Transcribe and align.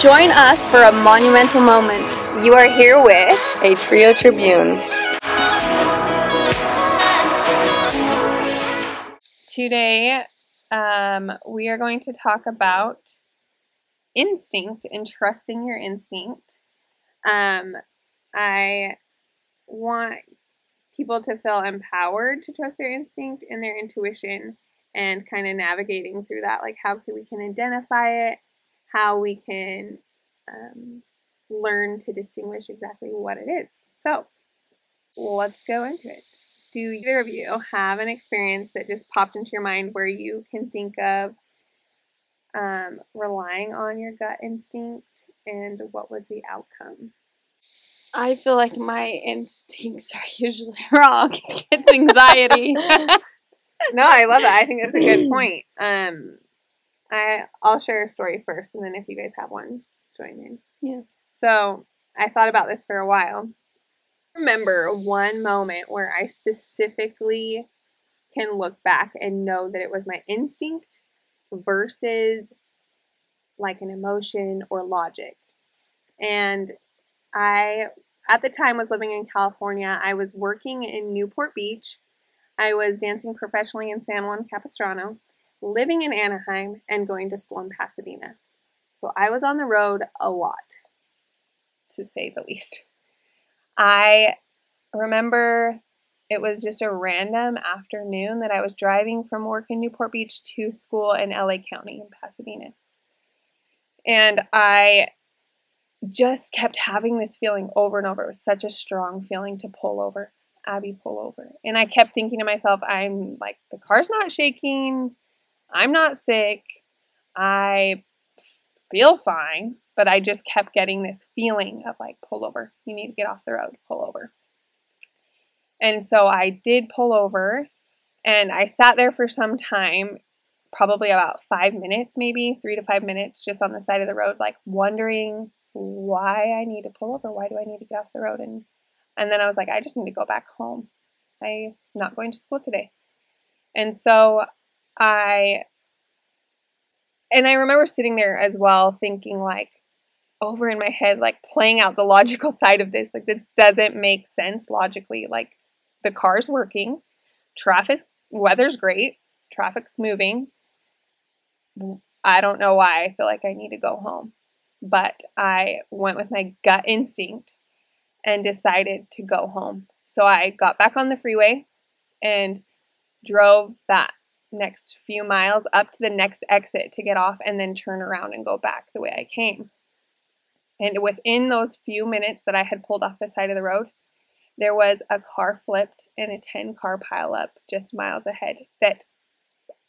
Join 0.00 0.30
us 0.30 0.66
for 0.66 0.82
a 0.82 0.92
monumental 0.92 1.60
moment. 1.60 2.06
You 2.42 2.54
are 2.54 2.70
here 2.70 3.02
with 3.02 3.38
a 3.60 3.74
Trio 3.74 4.14
Tribune. 4.14 4.80
Today, 9.46 10.22
um, 10.70 11.30
we 11.46 11.68
are 11.68 11.76
going 11.76 12.00
to 12.00 12.14
talk 12.14 12.46
about 12.46 13.10
instinct 14.14 14.86
and 14.90 15.06
trusting 15.06 15.66
your 15.66 15.76
instinct. 15.76 16.60
Um, 17.30 17.74
I 18.34 18.96
want 19.66 20.20
people 20.96 21.20
to 21.24 21.36
feel 21.36 21.60
empowered 21.60 22.40
to 22.44 22.54
trust 22.54 22.78
their 22.78 22.90
instinct 22.90 23.44
and 23.50 23.62
their 23.62 23.78
intuition 23.78 24.56
and 24.94 25.28
kind 25.28 25.46
of 25.46 25.56
navigating 25.56 26.24
through 26.24 26.40
that 26.40 26.62
like 26.62 26.78
how 26.82 27.02
we 27.06 27.26
can 27.26 27.42
identify 27.42 28.28
it 28.28 28.38
how 28.92 29.18
we 29.18 29.36
can 29.36 29.98
um, 30.50 31.02
learn 31.48 31.98
to 31.98 32.12
distinguish 32.12 32.68
exactly 32.68 33.10
what 33.10 33.36
it 33.36 33.50
is 33.50 33.80
so 33.92 34.26
let's 35.16 35.62
go 35.64 35.84
into 35.84 36.08
it 36.08 36.22
do 36.72 36.92
either 36.92 37.18
of 37.18 37.28
you 37.28 37.60
have 37.72 37.98
an 37.98 38.08
experience 38.08 38.72
that 38.72 38.86
just 38.86 39.08
popped 39.10 39.34
into 39.34 39.50
your 39.52 39.62
mind 39.62 39.90
where 39.92 40.06
you 40.06 40.44
can 40.50 40.70
think 40.70 40.94
of 40.98 41.34
um, 42.54 43.00
relying 43.14 43.74
on 43.74 43.98
your 43.98 44.12
gut 44.12 44.38
instinct 44.42 45.24
and 45.46 45.80
what 45.92 46.10
was 46.10 46.28
the 46.28 46.42
outcome 46.48 47.12
I 48.14 48.34
feel 48.34 48.56
like 48.56 48.76
my 48.76 49.08
instincts 49.08 50.12
are 50.14 50.20
usually 50.38 50.78
wrong. 50.92 51.36
it's 51.70 51.90
anxiety. 51.90 52.72
no, 53.92 54.02
I 54.02 54.24
love 54.24 54.42
that. 54.42 54.60
I 54.62 54.66
think 54.66 54.82
that's 54.82 54.94
a 54.94 55.00
good 55.00 55.28
point. 55.32 55.64
Um, 55.80 56.38
I 57.10 57.40
I'll 57.62 57.78
share 57.78 58.04
a 58.04 58.08
story 58.08 58.42
first, 58.46 58.74
and 58.74 58.84
then 58.84 58.94
if 58.94 59.06
you 59.08 59.16
guys 59.16 59.32
have 59.38 59.50
one, 59.50 59.82
join 60.16 60.38
in. 60.40 60.58
Yeah. 60.80 61.02
So 61.28 61.86
I 62.16 62.28
thought 62.28 62.48
about 62.48 62.68
this 62.68 62.84
for 62.84 62.96
a 62.96 63.06
while. 63.06 63.50
Remember 64.36 64.88
one 64.92 65.42
moment 65.42 65.84
where 65.88 66.12
I 66.16 66.26
specifically 66.26 67.68
can 68.32 68.52
look 68.52 68.82
back 68.84 69.12
and 69.20 69.44
know 69.44 69.70
that 69.70 69.82
it 69.82 69.90
was 69.90 70.06
my 70.06 70.22
instinct 70.28 71.00
versus 71.52 72.52
like 73.58 73.80
an 73.80 73.90
emotion 73.90 74.62
or 74.70 74.84
logic. 74.84 75.36
And 76.20 76.72
I, 77.34 77.86
at 78.28 78.42
the 78.42 78.50
time, 78.50 78.76
was 78.76 78.90
living 78.90 79.12
in 79.12 79.26
California. 79.26 80.00
I 80.02 80.14
was 80.14 80.34
working 80.34 80.84
in 80.84 81.12
Newport 81.12 81.54
Beach. 81.54 81.98
I 82.58 82.74
was 82.74 82.98
dancing 82.98 83.34
professionally 83.34 83.90
in 83.90 84.02
San 84.02 84.26
Juan 84.26 84.44
Capistrano, 84.48 85.16
living 85.62 86.02
in 86.02 86.12
Anaheim, 86.12 86.82
and 86.88 87.08
going 87.08 87.30
to 87.30 87.38
school 87.38 87.60
in 87.60 87.70
Pasadena. 87.70 88.36
So 88.92 89.12
I 89.16 89.30
was 89.30 89.42
on 89.42 89.56
the 89.56 89.64
road 89.64 90.02
a 90.20 90.30
lot, 90.30 90.54
to 91.96 92.04
say 92.04 92.32
the 92.34 92.44
least. 92.46 92.84
I 93.76 94.34
remember 94.92 95.80
it 96.28 96.40
was 96.40 96.62
just 96.62 96.82
a 96.82 96.92
random 96.92 97.56
afternoon 97.56 98.40
that 98.40 98.50
I 98.52 98.60
was 98.60 98.74
driving 98.74 99.24
from 99.24 99.44
work 99.44 99.66
in 99.68 99.80
Newport 99.80 100.12
Beach 100.12 100.42
to 100.54 100.70
school 100.70 101.12
in 101.12 101.30
LA 101.30 101.56
County 101.68 102.00
in 102.00 102.08
Pasadena. 102.22 102.70
And 104.06 104.40
I 104.52 105.08
just 106.08 106.52
kept 106.52 106.78
having 106.78 107.18
this 107.18 107.36
feeling 107.36 107.68
over 107.76 107.98
and 107.98 108.06
over. 108.06 108.22
It 108.22 108.28
was 108.28 108.42
such 108.42 108.64
a 108.64 108.70
strong 108.70 109.22
feeling 109.22 109.58
to 109.58 109.68
pull 109.68 110.00
over. 110.00 110.32
Abby, 110.66 110.96
pull 111.02 111.18
over. 111.18 111.52
And 111.64 111.76
I 111.76 111.86
kept 111.86 112.14
thinking 112.14 112.38
to 112.38 112.44
myself, 112.44 112.80
I'm 112.86 113.36
like, 113.40 113.56
the 113.70 113.78
car's 113.78 114.10
not 114.10 114.30
shaking. 114.30 115.16
I'm 115.72 115.92
not 115.92 116.16
sick. 116.16 116.62
I 117.36 118.04
feel 118.90 119.16
fine. 119.16 119.76
But 119.96 120.08
I 120.08 120.20
just 120.20 120.46
kept 120.46 120.72
getting 120.72 121.02
this 121.02 121.26
feeling 121.34 121.82
of 121.86 121.94
like, 122.00 122.16
pull 122.26 122.44
over. 122.44 122.72
You 122.86 122.94
need 122.94 123.08
to 123.08 123.14
get 123.14 123.28
off 123.28 123.44
the 123.44 123.52
road. 123.52 123.76
Pull 123.86 124.02
over. 124.06 124.32
And 125.80 126.04
so 126.04 126.26
I 126.26 126.60
did 126.64 126.90
pull 126.94 127.12
over 127.12 127.68
and 128.24 128.50
I 128.52 128.66
sat 128.66 128.96
there 128.96 129.12
for 129.12 129.28
some 129.28 129.56
time, 129.56 130.18
probably 130.72 131.10
about 131.10 131.42
five 131.44 131.74
minutes, 131.74 132.16
maybe 132.16 132.58
three 132.60 132.76
to 132.76 132.82
five 132.82 133.02
minutes, 133.02 133.44
just 133.44 133.62
on 133.62 133.72
the 133.72 133.80
side 133.80 134.00
of 134.00 134.08
the 134.08 134.14
road, 134.14 134.36
like 134.38 134.56
wondering 134.66 135.50
why 135.72 136.52
I 136.60 136.64
need 136.64 136.82
to 136.82 136.90
pull 136.98 137.14
over. 137.14 137.32
Why 137.32 137.48
do 137.48 137.58
I 137.58 137.64
need 137.64 137.78
to 137.78 137.86
get 137.86 137.98
off 137.98 138.12
the 138.14 138.20
road? 138.20 138.40
And 138.40 138.64
and 139.16 139.30
then 139.30 139.40
I 139.40 139.46
was 139.46 139.56
like, 139.56 139.68
I 139.68 139.80
just 139.80 139.96
need 139.96 140.10
to 140.10 140.14
go 140.14 140.24
back 140.24 140.46
home. 140.56 140.88
I'm 141.42 141.74
not 141.94 142.16
going 142.16 142.32
to 142.32 142.38
school 142.38 142.60
today. 142.60 142.90
And 143.74 143.96
so 143.96 144.44
I 145.00 145.64
and 147.32 147.48
I 147.48 147.54
remember 147.54 147.86
sitting 147.86 148.16
there 148.16 148.38
as 148.38 148.56
well 148.58 148.92
thinking 148.92 149.40
like 149.40 149.70
over 150.40 150.68
in 150.68 150.78
my 150.78 150.90
head 150.90 151.18
like 151.18 151.42
playing 151.42 151.80
out 151.80 151.96
the 151.96 152.04
logical 152.04 152.52
side 152.52 152.80
of 152.80 152.92
this 152.92 153.12
like 153.12 153.26
this 153.26 153.40
doesn't 153.56 153.96
make 153.96 154.26
sense 154.26 154.68
logically 154.70 155.26
like 155.28 155.52
the 156.04 156.12
car's 156.12 156.48
working 156.48 157.00
traffic 157.56 158.00
weather's 158.30 158.76
great 158.76 159.16
traffic's 159.52 159.98
moving 159.98 160.46
i 162.24 162.40
don't 162.40 162.60
know 162.60 162.74
why 162.74 163.04
i 163.04 163.14
feel 163.16 163.26
like 163.26 163.44
i 163.44 163.52
need 163.52 163.70
to 163.70 163.76
go 163.76 163.96
home 163.96 164.32
but 164.82 165.20
I 165.36 165.80
went 165.90 166.16
with 166.16 166.30
my 166.30 166.54
gut 166.64 166.84
instinct 166.86 167.54
and 168.24 168.44
decided 168.44 169.10
to 169.12 169.22
go 169.22 169.46
home. 169.46 169.86
So 170.04 170.24
I 170.24 170.50
got 170.50 170.78
back 170.78 170.96
on 170.96 171.08
the 171.08 171.16
freeway 171.16 171.66
and 172.22 172.62
drove 173.24 173.74
that 173.88 174.12
next 174.52 174.98
few 175.06 175.24
miles 175.24 175.66
up 175.72 175.92
to 175.92 175.98
the 176.00 176.10
next 176.10 176.44
exit 176.48 176.92
to 176.92 177.02
get 177.02 177.16
off 177.16 177.38
and 177.44 177.58
then 177.58 177.74
turn 177.74 178.02
around 178.02 178.34
and 178.34 178.44
go 178.44 178.58
back 178.58 178.86
the 178.92 179.00
way 179.00 179.14
I 179.16 179.24
came. 179.24 179.70
And 180.78 181.02
within 181.02 181.48
those 181.48 181.76
few 181.76 182.06
minutes 182.06 182.44
that 182.44 182.54
I 182.54 182.62
had 182.62 182.82
pulled 182.82 183.02
off 183.02 183.18
the 183.20 183.28
side 183.28 183.50
of 183.50 183.56
the 183.56 183.62
road, 183.62 183.88
there 184.56 184.74
was 184.74 185.02
a 185.10 185.20
car 185.20 185.60
flipped 185.64 186.04
and 186.16 186.32
a 186.32 186.40
10 186.40 186.74
car 186.74 186.98
pileup 186.98 187.48
just 187.68 187.94
miles 187.94 188.26
ahead 188.26 188.56
that 188.80 189.02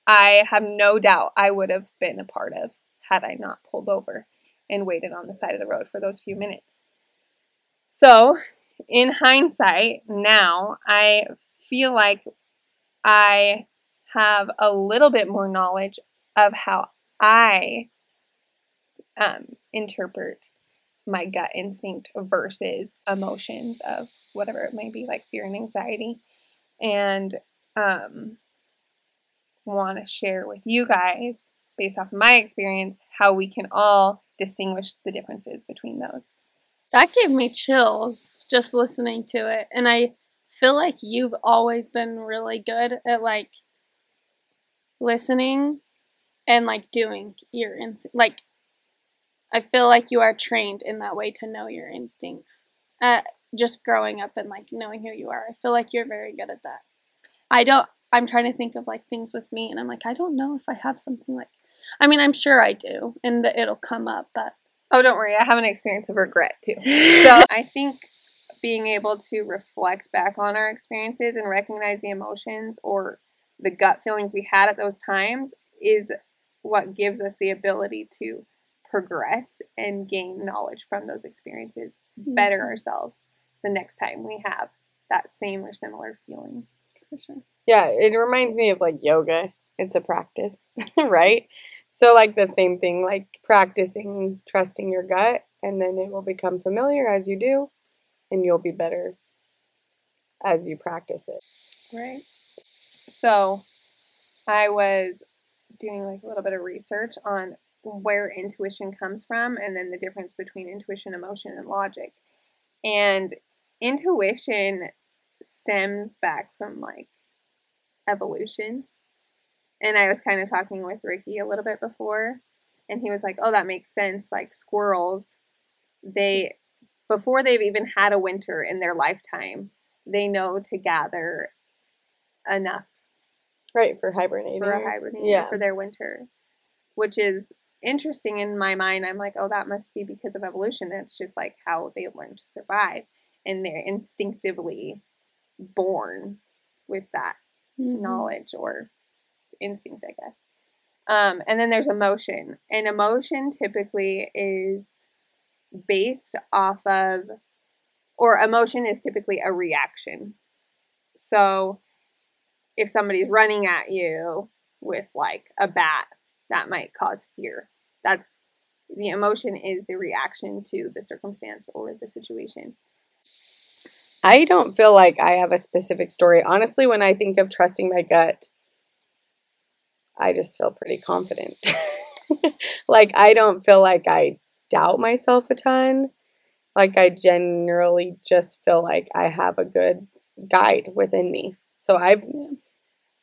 I 0.08 0.44
have 0.50 0.64
no 0.64 1.00
doubt 1.00 1.34
I 1.38 1.52
would 1.52 1.70
have 1.70 1.88
been 2.00 2.20
a 2.20 2.26
part 2.26 2.54
of 2.54 2.72
had 3.10 3.24
I 3.24 3.36
not 3.40 3.60
pulled 3.70 3.90
over 3.90 4.26
and 4.70 4.86
waited 4.86 5.12
on 5.12 5.28
the 5.28 5.34
side 5.34 5.54
of 5.54 5.60
the 5.60 5.68
road 5.68 5.88
for 5.90 6.00
those 6.00 6.20
few 6.20 6.36
minutes. 6.36 6.82
So, 7.90 8.38
in 8.88 9.12
hindsight, 9.12 10.04
now 10.08 10.78
I 10.88 11.26
feel 11.70 11.94
like 11.94 12.24
I 13.04 13.68
have 14.14 14.50
a 14.60 14.74
little 14.74 15.10
bit 15.10 15.28
more 15.28 15.48
knowledge 15.48 16.00
of 16.36 16.54
how 16.54 16.90
I 17.20 17.90
um, 19.20 19.48
interpret 19.74 20.48
my 21.08 21.26
gut 21.26 21.50
instinct 21.56 22.12
versus 22.16 22.96
emotions 23.12 23.82
of 23.82 24.10
whatever 24.34 24.60
it 24.64 24.74
might 24.74 24.94
be, 24.94 25.06
like 25.06 25.26
fear 25.26 25.46
and 25.46 25.56
anxiety. 25.56 26.18
And 26.82 27.38
um, 27.76 28.38
want 29.66 30.00
to 30.00 30.06
share 30.06 30.48
with 30.48 30.64
you 30.66 30.88
guys, 30.88 31.48
based 31.78 31.98
off 31.98 32.12
of 32.12 32.18
my 32.18 32.36
experience, 32.36 33.00
how 33.18 33.34
we 33.34 33.48
can 33.48 33.68
all 33.72 34.24
distinguish 34.38 34.94
the 35.06 35.12
differences 35.12 35.64
between 35.64 36.00
those. 36.00 36.32
That 36.92 37.14
gave 37.14 37.32
me 37.32 37.50
chills 37.50 38.46
just 38.50 38.74
listening 38.74 39.24
to 39.30 39.38
it. 39.38 39.68
And 39.72 39.88
I 39.88 40.14
feel 40.60 40.76
like 40.76 40.98
you've 41.02 41.36
always 41.44 41.88
been 41.88 42.20
really 42.20 42.60
good 42.60 43.00
at 43.08 43.22
like 43.22 43.50
listening 45.02 45.82
and 46.48 46.66
like 46.66 46.92
doing 46.92 47.36
your 47.52 47.76
instinct. 47.78 48.16
Like, 48.16 48.42
I 49.54 49.62
feel 49.62 49.88
like 49.88 50.12
you 50.12 50.22
are 50.22 50.34
trained 50.34 50.82
in 50.86 51.00
that 51.00 51.16
way 51.16 51.32
to 51.32 51.48
know 51.48 51.68
your 51.68 51.90
instincts. 51.90 52.64
Uh, 53.02 53.22
just 53.58 53.84
growing 53.84 54.22
up 54.22 54.32
and 54.38 54.48
like 54.48 54.68
knowing 54.72 55.02
who 55.02 55.12
you 55.12 55.30
are, 55.30 55.46
I 55.50 55.54
feel 55.62 55.72
like 55.72 55.92
you're 55.92 56.08
very 56.08 56.34
good 56.34 56.50
at 56.50 56.64
that. 56.64 56.80
I 57.50 57.64
don't. 57.64 57.88
I'm 58.14 58.28
trying 58.28 58.52
to 58.52 58.58
think 58.58 58.76
of 58.76 58.88
like 58.88 59.08
things 59.08 59.32
with 59.34 59.52
me, 59.52 59.70
and 59.70 59.80
I'm 59.80 59.88
like, 59.88 60.06
I 60.06 60.14
don't 60.14 60.36
know 60.36 60.56
if 60.56 60.64
I 60.70 60.74
have 60.74 61.00
something 61.00 61.36
like 61.36 61.48
I 62.00 62.08
mean, 62.08 62.20
I'm 62.20 62.34
sure 62.34 62.64
I 62.64 62.74
do, 62.74 63.16
and 63.24 63.44
that 63.44 63.58
it'll 63.58 63.76
come 63.76 64.08
up, 64.08 64.30
but. 64.34 64.54
Oh, 64.94 65.02
don't 65.02 65.16
worry. 65.16 65.36
I 65.40 65.46
have 65.46 65.58
an 65.58 65.64
experience 65.64 66.10
of 66.10 66.18
regret 66.18 66.56
too. 66.64 66.76
So 67.24 67.44
I 67.50 67.64
think 67.64 67.96
being 68.62 68.88
able 68.88 69.18
to 69.18 69.44
reflect 69.44 70.12
back 70.12 70.38
on 70.38 70.56
our 70.56 70.70
experiences 70.70 71.36
and 71.36 71.50
recognize 71.50 72.02
the 72.02 72.10
emotions 72.10 72.78
or 72.84 73.20
the 73.62 73.72
gut 73.72 74.02
feelings 74.04 74.34
we 74.34 74.48
had 74.52 74.70
at 74.70 74.78
those 74.78 74.98
times 74.98 75.54
is 75.82 76.12
what 76.62 76.96
gives 76.96 77.20
us 77.22 77.36
the 77.40 77.52
ability 77.52 78.08
to 78.20 78.46
progress 78.90 79.62
and 79.78 80.10
gain 80.10 80.46
knowledge 80.46 80.86
from 80.88 81.08
those 81.08 81.24
experiences 81.24 82.04
to 82.12 82.22
better 82.26 82.58
mm-hmm. 82.58 82.72
ourselves 82.72 83.30
the 83.64 83.70
next 83.70 83.98
time 83.98 84.24
we 84.24 84.44
have 84.46 84.70
that 85.10 85.30
same 85.30 85.64
or 85.64 85.74
similar 85.74 86.20
feeling. 86.26 86.68
For 87.10 87.18
sure. 87.20 87.42
Yeah, 87.66 87.88
it 87.88 88.16
reminds 88.16 88.56
me 88.56 88.70
of 88.70 88.80
like 88.80 89.00
yoga. 89.02 89.54
It's 89.78 89.96
a 89.96 90.02
practice, 90.02 90.58
right? 90.98 91.48
So, 91.92 92.14
like 92.14 92.36
the 92.36 92.48
same 92.48 92.80
thing, 92.80 93.04
like 93.04 93.28
practicing 93.44 94.42
trusting 94.48 94.92
your 94.92 95.04
gut, 95.04 95.44
and 95.62 95.82
then 95.82 95.98
it 95.98 96.12
will 96.12 96.22
become 96.22 96.60
familiar 96.60 97.08
as 97.08 97.28
you 97.28 97.38
do, 97.38 97.70
and 98.30 98.46
you'll 98.46 98.58
be 98.58 98.72
better 98.72 99.18
as 100.44 100.66
you 100.68 100.78
practice 100.78 101.24
it. 101.28 101.44
Right. 101.96 102.22
So, 103.12 103.62
I 104.48 104.70
was 104.70 105.22
doing 105.80 106.06
like 106.06 106.24
a 106.24 106.28
little 106.28 106.44
bit 106.44 106.54
of 106.54 106.62
research 106.62 107.16
on 107.26 107.58
where 107.84 108.32
intuition 108.32 108.92
comes 108.94 109.26
from 109.26 109.58
and 109.58 109.76
then 109.76 109.92
the 109.92 109.98
difference 109.98 110.34
between 110.34 110.70
intuition, 110.70 111.14
emotion, 111.14 111.54
and 111.58 111.68
logic. 111.68 112.14
And 112.84 113.34
intuition 113.82 114.90
stems 115.42 116.14
back 116.22 116.52
from 116.58 116.80
like 116.80 117.10
evolution. 118.08 118.86
And 119.82 119.98
I 119.98 120.08
was 120.08 120.22
kind 120.22 120.42
of 120.42 120.50
talking 120.50 120.86
with 120.86 121.02
Ricky 121.04 121.40
a 121.40 121.46
little 121.46 121.66
bit 121.66 121.80
before, 121.82 122.42
and 122.90 123.02
he 123.02 123.12
was 123.12 123.24
like, 123.24 123.38
"Oh, 123.42 123.52
that 123.52 123.66
makes 123.68 123.94
sense. 123.94 124.32
Like 124.32 124.54
squirrels, 124.54 125.36
they 126.04 126.56
before 127.10 127.44
they've 127.44 127.62
even 127.62 127.88
had 127.98 128.14
a 128.14 128.20
winter 128.20 128.64
in 128.64 128.80
their 128.80 128.96
lifetime, 128.96 129.72
they 130.06 130.28
know 130.28 130.60
to 130.66 130.78
gather 130.78 131.50
enough 132.50 132.86
Right, 133.74 134.00
for 134.00 134.12
hibernating. 134.12 134.60
for 134.62 134.72
a 134.72 134.84
hibernating 134.92 135.30
Yeah. 135.30 135.48
for 135.48 135.58
their 135.58 135.76
winter, 135.76 136.28
which 136.96 137.18
is 137.18 137.52
interesting 137.82 138.40
in 138.40 138.58
my 138.58 138.76
mind. 138.76 139.06
I'm 139.06 139.18
like, 139.18 139.34
oh, 139.38 139.48
that 139.50 139.68
must 139.68 139.94
be 139.94 140.04
because 140.04 140.36
of 140.36 140.44
evolution. 140.44 140.90
That's 140.90 141.18
just 141.18 141.38
like 141.38 141.56
how 141.66 141.92
they 141.96 142.08
learn 142.14 142.36
to 142.36 142.48
survive, 142.48 143.04
and 143.46 143.66
they're 143.66 143.84
instinctively 143.86 145.02
born 145.58 146.42
with 146.88 147.06
that 147.14 147.38
Mhm. 147.80 148.02
knowledge 148.02 148.54
or 148.54 148.92
instinct, 149.60 150.04
I 150.08 150.12
guess. 150.14 150.44
Um, 151.08 151.42
and 151.48 151.60
then 151.60 151.70
there's 151.70 151.88
emotion, 151.88 152.60
and 152.70 152.88
emotion 152.88 153.52
typically 153.52 154.30
is 154.36 155.06
based 155.88 156.36
off 156.52 156.86
of, 156.86 157.30
or 158.18 158.38
emotion 158.38 158.86
is 158.86 159.00
typically 159.00 159.40
a 159.44 159.52
reaction. 159.52 160.38
So 161.18 161.82
if 162.78 162.90
somebody's 162.90 163.30
running 163.30 163.66
at 163.66 163.92
you 163.92 164.50
with 164.80 165.08
like 165.14 165.52
a 165.60 165.68
bat, 165.68 166.06
that 166.50 166.70
might 166.70 166.94
cause 166.94 167.30
fear. 167.36 167.70
That's 168.04 168.30
the 168.96 169.10
emotion 169.10 169.56
is 169.56 169.86
the 169.88 169.96
reaction 169.96 170.64
to 170.68 170.90
the 170.94 171.02
circumstance 171.02 171.70
or 171.74 171.94
the 172.00 172.08
situation. 172.08 172.76
I 174.24 174.46
don't 174.46 174.76
feel 174.76 174.94
like 174.94 175.20
I 175.20 175.32
have 175.32 175.52
a 175.52 175.58
specific 175.58 176.12
story. 176.12 176.44
Honestly, 176.44 176.86
when 176.86 177.02
I 177.02 177.14
think 177.14 177.40
of 177.40 177.50
trusting 177.50 177.90
my 177.90 178.02
gut, 178.02 178.50
I 180.20 180.34
just 180.34 180.58
feel 180.58 180.72
pretty 180.72 180.98
confident. 180.98 181.56
like, 182.88 183.12
I 183.16 183.34
don't 183.34 183.66
feel 183.66 183.82
like 183.82 184.08
I 184.08 184.38
doubt 184.70 185.00
myself 185.00 185.50
a 185.50 185.56
ton. 185.56 186.12
Like, 186.76 186.98
I 186.98 187.10
generally 187.10 188.18
just 188.28 188.60
feel 188.64 188.84
like 188.84 189.08
I 189.16 189.30
have 189.30 189.58
a 189.58 189.66
good 189.66 190.08
guide 190.52 190.90
within 190.94 191.32
me. 191.32 191.56
So, 191.92 191.98
I've, 191.98 192.24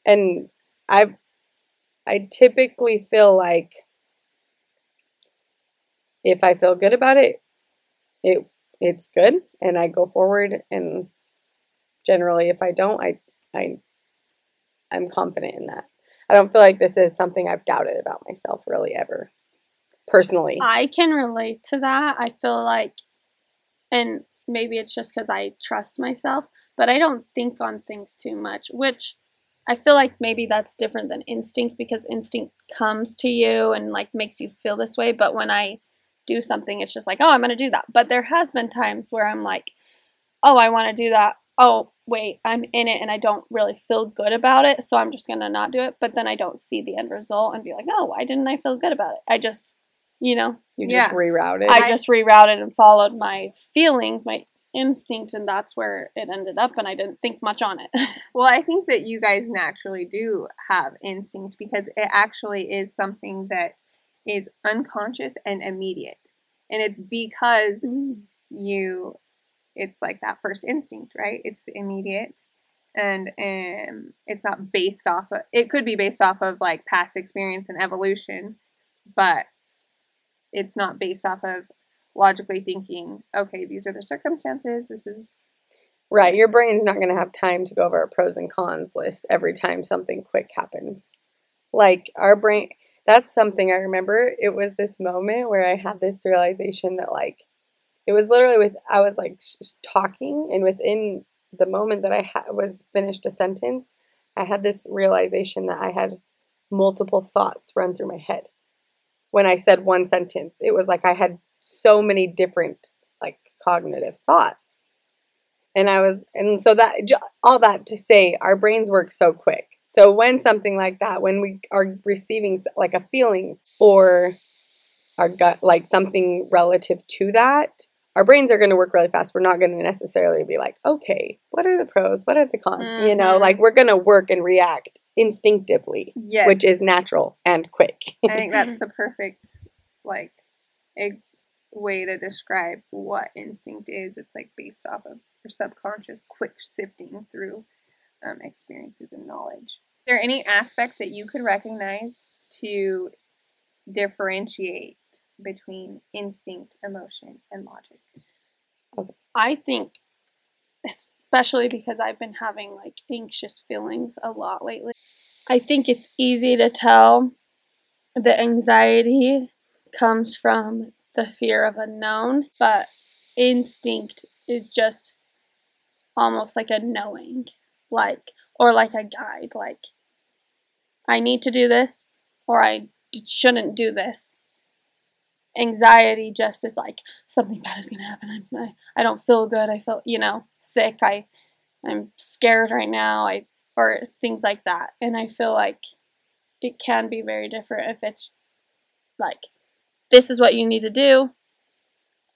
and 0.05 0.51
I've, 0.91 1.15
I 2.07 2.29
typically 2.31 3.09
feel 3.11 3.35
like 3.35 3.73
if 6.23 6.45
I 6.45 6.53
feel 6.53 6.75
good 6.75 6.93
about 6.93 7.17
it, 7.17 7.41
it 8.23 8.45
it's 8.79 9.09
good 9.09 9.37
and 9.63 9.79
I 9.79 9.89
go 9.89 10.05
forward 10.05 10.63
and 10.71 11.09
generally 12.07 12.51
if 12.51 12.61
I 12.63 12.73
don't 12.73 13.03
I 13.03 13.21
I 13.57 13.79
I'm 14.93 15.09
confident 15.09 15.55
in 15.59 15.67
that. 15.67 15.85
I 16.29 16.35
don't 16.35 16.53
feel 16.53 16.61
like 16.61 16.79
this 16.79 16.99
is 16.99 17.17
something 17.17 17.49
I've 17.49 17.65
doubted 17.65 17.97
about 17.99 18.25
myself 18.29 18.65
really 18.67 18.95
ever. 18.95 19.31
Personally. 20.07 20.59
I 20.61 20.89
can 20.89 21.11
relate 21.11 21.63
to 21.71 21.79
that. 21.81 22.17
I 22.19 22.35
feel 22.43 22.63
like, 22.63 22.93
and 23.91 24.25
maybe 24.47 24.77
it's 24.77 24.95
just 24.95 25.13
because 25.15 25.31
I 25.31 25.53
trust 25.63 25.99
myself, 25.99 26.45
but 26.79 26.89
I 26.89 26.99
don't 26.99 27.27
think 27.35 27.61
on 27.61 27.81
things 27.81 28.15
too 28.15 28.37
much, 28.37 28.69
which 28.73 29.17
I 29.69 29.75
feel 29.75 29.95
like 29.95 30.15
maybe 30.19 30.47
that's 30.47 30.75
different 30.75 31.11
than 31.11 31.21
instinct 31.23 31.77
because 31.77 32.07
instinct 32.09 32.55
comes 32.77 33.15
to 33.17 33.29
you 33.29 33.73
and 33.73 33.93
like 33.93 34.15
makes 34.15 34.41
you 34.41 34.51
feel 34.63 34.79
this 34.79 34.97
way. 34.97 35.13
But 35.13 35.35
when 35.35 35.51
I 35.51 35.81
do 36.27 36.41
something, 36.41 36.81
it's 36.81 36.95
just 36.95 37.07
like, 37.07 37.19
oh, 37.21 37.29
I'm 37.29 37.41
going 37.41 37.51
to 37.51 37.57
do 37.57 37.71
that. 37.71 37.85
But 37.93 38.09
there 38.09 38.23
has 38.23 38.53
been 38.53 38.71
times 38.71 39.09
where 39.11 39.29
I'm 39.29 39.43
like, 39.43 39.73
oh, 40.43 40.57
I 40.57 40.71
want 40.71 40.89
to 40.89 41.03
do 41.03 41.11
that. 41.11 41.35
Oh, 41.59 41.91
wait, 42.07 42.39
I'm 42.45 42.65
in 42.73 42.87
it 42.89 43.03
and 43.03 43.11
I 43.11 43.19
don't 43.19 43.45
really 43.51 43.83
feel 43.89 44.07
good 44.07 44.33
about 44.33 44.65
it. 44.65 44.83
So 44.83 44.97
I'm 44.97 45.11
just 45.11 45.27
going 45.27 45.41
to 45.41 45.49
not 45.51 45.73
do 45.73 45.83
it. 45.83 45.97
But 46.01 46.15
then 46.15 46.29
I 46.29 46.37
don't 46.37 46.61
see 46.61 46.81
the 46.81 46.97
end 46.97 47.11
result 47.11 47.55
and 47.55 47.65
be 47.65 47.75
like, 47.75 47.87
oh, 47.91 48.07
why 48.07 48.25
didn't 48.25 48.49
I 48.49 48.57
feel 48.59 48.77
good 48.77 48.93
about 48.93 49.15
it? 49.15 49.21
I 49.29 49.39
just, 49.39 49.75
you 50.21 50.37
know, 50.37 50.57
you 50.77 50.87
just 50.89 51.11
yeah. 51.11 51.15
rerouted. 51.15 51.69
I 51.69 51.81
I- 51.81 51.89
just 51.89 52.09
rerouted 52.09 52.63
and 52.63 52.75
followed 52.75 53.15
my 53.15 53.53
feelings, 53.75 54.25
my 54.25 54.47
instinct, 54.79 55.35
and 55.35 55.47
that's 55.47 55.77
where 55.77 56.11
it 56.15 56.29
ended 56.33 56.57
up. 56.59 56.73
And 56.77 56.87
I 56.87 56.95
didn't 56.95 57.21
think 57.21 57.43
much 57.43 57.63
on 57.63 57.79
it. 57.81 57.91
Well, 58.35 58.47
I 58.47 58.63
think 58.63 58.87
that 58.89 59.03
you 59.03 59.21
guys 59.21 59.45
naturally 59.49 60.05
do 60.05 60.47
have 60.69 60.93
instinct 61.03 61.57
because 61.59 61.89
it 61.89 62.09
actually 62.13 62.73
is 62.73 62.95
something 62.95 63.49
that 63.51 63.83
is 64.27 64.49
unconscious 64.65 65.35
and 65.45 65.63
immediate. 65.63 66.19
And 66.71 66.83
it's 66.83 66.99
because 66.99 67.85
you 68.51 69.15
it's 69.75 70.01
like 70.03 70.21
that 70.21 70.39
first 70.43 70.65
instinct, 70.65 71.13
right? 71.17 71.41
It's 71.45 71.69
immediate 71.75 72.43
and 72.97 73.29
um 73.39 74.13
it's 74.27 74.45
not 74.45 74.73
based 74.73 75.07
off 75.07 75.27
of 75.31 75.41
it 75.53 75.71
could 75.71 75.85
be 75.85 75.95
based 75.97 76.23
off 76.23 76.39
of 76.43 76.57
like 76.61 76.85
past 76.87 77.17
experience 77.17 77.69
and 77.69 77.81
evolution, 77.81 78.57
but 79.17 79.47
it's 80.53 80.77
not 80.77 80.99
based 80.99 81.25
off 81.27 81.41
of 81.45 81.65
logically 82.15 82.61
thinking, 82.61 83.23
okay, 83.37 83.65
these 83.65 83.87
are 83.87 83.93
the 83.93 84.03
circumstances, 84.03 84.87
this 84.89 85.07
is 85.07 85.41
right, 86.11 86.35
your 86.35 86.49
brain's 86.49 86.85
not 86.85 86.97
going 86.97 87.09
to 87.09 87.15
have 87.15 87.33
time 87.33 87.65
to 87.67 87.75
go 87.75 87.83
over 87.83 88.03
a 88.03 88.09
pros 88.09 88.37
and 88.37 88.51
cons 88.51 88.93
list 88.95 89.27
every 89.31 89.53
time 89.53 89.85
something 89.85 90.23
quick 90.23 90.51
happens. 90.55 91.09
Like 91.73 92.11
our 92.17 92.35
brain 92.35 92.71
that's 93.09 93.33
something 93.33 93.71
I 93.71 93.77
remember. 93.77 94.31
It 94.39 94.55
was 94.55 94.75
this 94.77 95.01
moment 95.01 95.49
where 95.49 95.67
I 95.67 95.77
had 95.77 95.99
this 95.99 96.21
realization 96.27 96.97
that 96.97 97.11
like 97.11 97.39
it 98.07 98.13
was 98.13 98.29
literally 98.29 98.59
with 98.59 98.77
I 98.89 99.01
was 99.01 99.17
like 99.17 99.41
sh- 99.41 99.69
talking 99.83 100.51
and 100.53 100.63
within 100.63 101.25
the 101.59 101.65
moment 101.65 102.03
that 102.03 102.13
I 102.13 102.31
ha- 102.31 102.53
was 102.53 102.85
finished 102.93 103.25
a 103.25 103.31
sentence, 103.31 103.93
I 104.37 104.45
had 104.45 104.63
this 104.63 104.87
realization 104.91 105.67
that 105.67 105.79
I 105.81 105.91
had 105.91 106.21
multiple 106.71 107.23
thoughts 107.23 107.73
run 107.75 107.95
through 107.95 108.09
my 108.09 108.19
head. 108.19 108.49
When 109.31 109.47
I 109.47 109.57
said 109.57 109.87
one 109.87 110.07
sentence, 110.07 110.57
it 110.61 110.75
was 110.75 110.87
like 110.87 111.07
I 111.07 111.15
had 111.15 111.39
so 111.69 112.03
many 112.03 112.27
different 112.27 112.89
like 113.21 113.39
cognitive 113.63 114.17
thoughts. 114.27 114.57
And 115.75 115.89
I 115.89 116.01
was 116.01 116.25
and 116.35 116.61
so 116.61 116.75
that 116.75 116.95
all 117.43 117.59
that 117.61 117.87
to 117.87 117.97
say 117.97 118.37
our 118.41 118.57
brains 118.57 118.91
work 118.91 119.13
so 119.13 119.33
quick. 119.33 119.69
So 119.85 120.13
when 120.13 120.41
something 120.41 120.77
like 120.77 120.99
that, 121.01 121.23
when 121.23 121.41
we 121.41 121.61
are 121.71 121.99
receiving 122.05 122.63
like 122.77 122.95
a 122.95 123.07
feeling 123.11 123.59
or 123.79 124.33
our 125.19 125.29
gut 125.29 125.59
like 125.63 125.87
something 125.87 126.49
relative 126.51 127.07
to 127.19 127.33
that, 127.33 127.87
our 128.17 128.25
brains 128.25 128.51
are 128.51 128.59
going 128.59 128.71
to 128.71 128.77
work 128.77 128.93
really 128.93 129.09
fast. 129.09 129.35
We're 129.35 129.41
not 129.41 129.59
going 129.61 129.77
to 129.77 129.83
necessarily 129.83 130.45
be 130.45 130.59
like, 130.59 130.77
okay, 130.85 131.39
what 131.51 131.67
are 131.67 131.79
the 131.79 131.85
pros? 131.91 132.25
What 132.25 132.37
are 132.37 132.47
the 132.47 132.59
cons? 132.59 133.07
You 133.07 133.15
know, 133.15 133.35
Mhm. 133.35 133.41
like 133.41 133.59
we're 133.59 133.71
going 133.71 133.89
to 133.89 133.97
work 133.97 134.31
and 134.31 134.43
react 134.43 134.99
instinctively, 135.17 136.13
yes. 136.17 136.47
which 136.49 136.65
is 136.65 136.81
natural 136.81 137.39
and 137.45 137.71
quick. 137.71 138.01
I 138.29 138.35
think 138.35 138.53
that's 138.53 138.79
the 138.81 138.89
perfect 138.89 139.47
like 140.05 140.33
way 141.73 142.05
to 142.05 142.19
describe 142.19 142.81
what 142.91 143.29
instinct 143.37 143.89
is. 143.89 144.17
It's 144.17 144.35
like 144.35 144.51
based 144.57 144.87
off 144.87 145.07
of 145.07 145.19
your 145.45 145.51
subconscious 145.51 146.25
quick 146.29 146.55
sifting 146.59 147.27
through 147.31 147.65
um, 148.25 148.39
experiences 148.43 149.13
and 149.13 149.27
knowledge. 149.27 149.81
Is 150.07 150.07
there 150.07 150.21
any 150.21 150.45
aspect 150.47 150.99
that 150.99 151.09
you 151.09 151.27
could 151.27 151.43
recognize 151.43 152.33
to 152.61 153.11
differentiate 153.91 154.97
between 155.43 156.01
instinct, 156.13 156.77
emotion, 156.83 157.41
and 157.53 157.65
logic? 157.65 157.99
I 159.35 159.55
think, 159.55 159.93
especially 160.85 161.69
because 161.69 162.01
I've 162.01 162.19
been 162.19 162.35
having 162.35 162.75
like 162.75 162.97
anxious 163.11 163.63
feelings 163.69 164.15
a 164.23 164.33
lot 164.33 164.65
lately, 164.65 164.93
I 165.49 165.59
think 165.59 165.89
it's 165.89 166.13
easy 166.19 166.57
to 166.57 166.71
tell 166.71 167.33
the 168.15 168.39
anxiety 168.39 169.51
comes 169.99 170.37
from 170.37 170.93
the 171.19 171.27
fear 171.27 171.67
of 171.67 171.77
unknown, 171.77 172.47
but 172.61 172.87
instinct 173.37 174.25
is 174.49 174.69
just 174.69 175.15
almost 176.17 176.55
like 176.55 176.71
a 176.71 176.79
knowing, 176.79 177.47
like, 177.91 178.23
or 178.59 178.73
like 178.73 178.95
a 178.95 179.03
guide, 179.03 179.51
like, 179.53 179.81
I 181.09 181.19
need 181.19 181.43
to 181.43 181.51
do 181.51 181.67
this 181.67 182.07
or 182.47 182.63
I 182.63 182.87
shouldn't 183.27 183.75
do 183.75 183.91
this. 183.91 184.37
Anxiety 185.59 186.33
just 186.35 186.65
is 186.65 186.77
like 186.77 186.99
something 187.27 187.61
bad 187.63 187.81
is 187.81 187.89
gonna 187.89 188.05
happen. 188.05 188.31
I'm 188.31 188.59
I, 188.59 189.01
I 189.01 189.03
don't 189.03 189.21
feel 189.21 189.49
good. 189.49 189.69
I 189.69 189.81
feel 189.81 190.03
you 190.05 190.21
know 190.21 190.45
sick. 190.59 190.99
I 191.03 191.25
I'm 191.85 192.13
scared 192.17 192.71
right 192.71 192.89
now. 192.89 193.27
I 193.27 193.47
or 193.77 194.03
things 194.21 194.43
like 194.45 194.63
that. 194.65 194.91
And 195.01 195.17
I 195.17 195.27
feel 195.27 195.53
like 195.53 195.81
it 196.61 196.75
can 196.85 197.09
be 197.09 197.23
very 197.23 197.49
different 197.49 197.91
if 197.91 197.99
it's 198.03 198.31
like 199.19 199.39
this 200.11 200.31
is 200.31 200.41
what 200.41 200.55
you 200.55 200.67
need 200.67 200.81
to 200.81 200.91
do, 200.91 201.31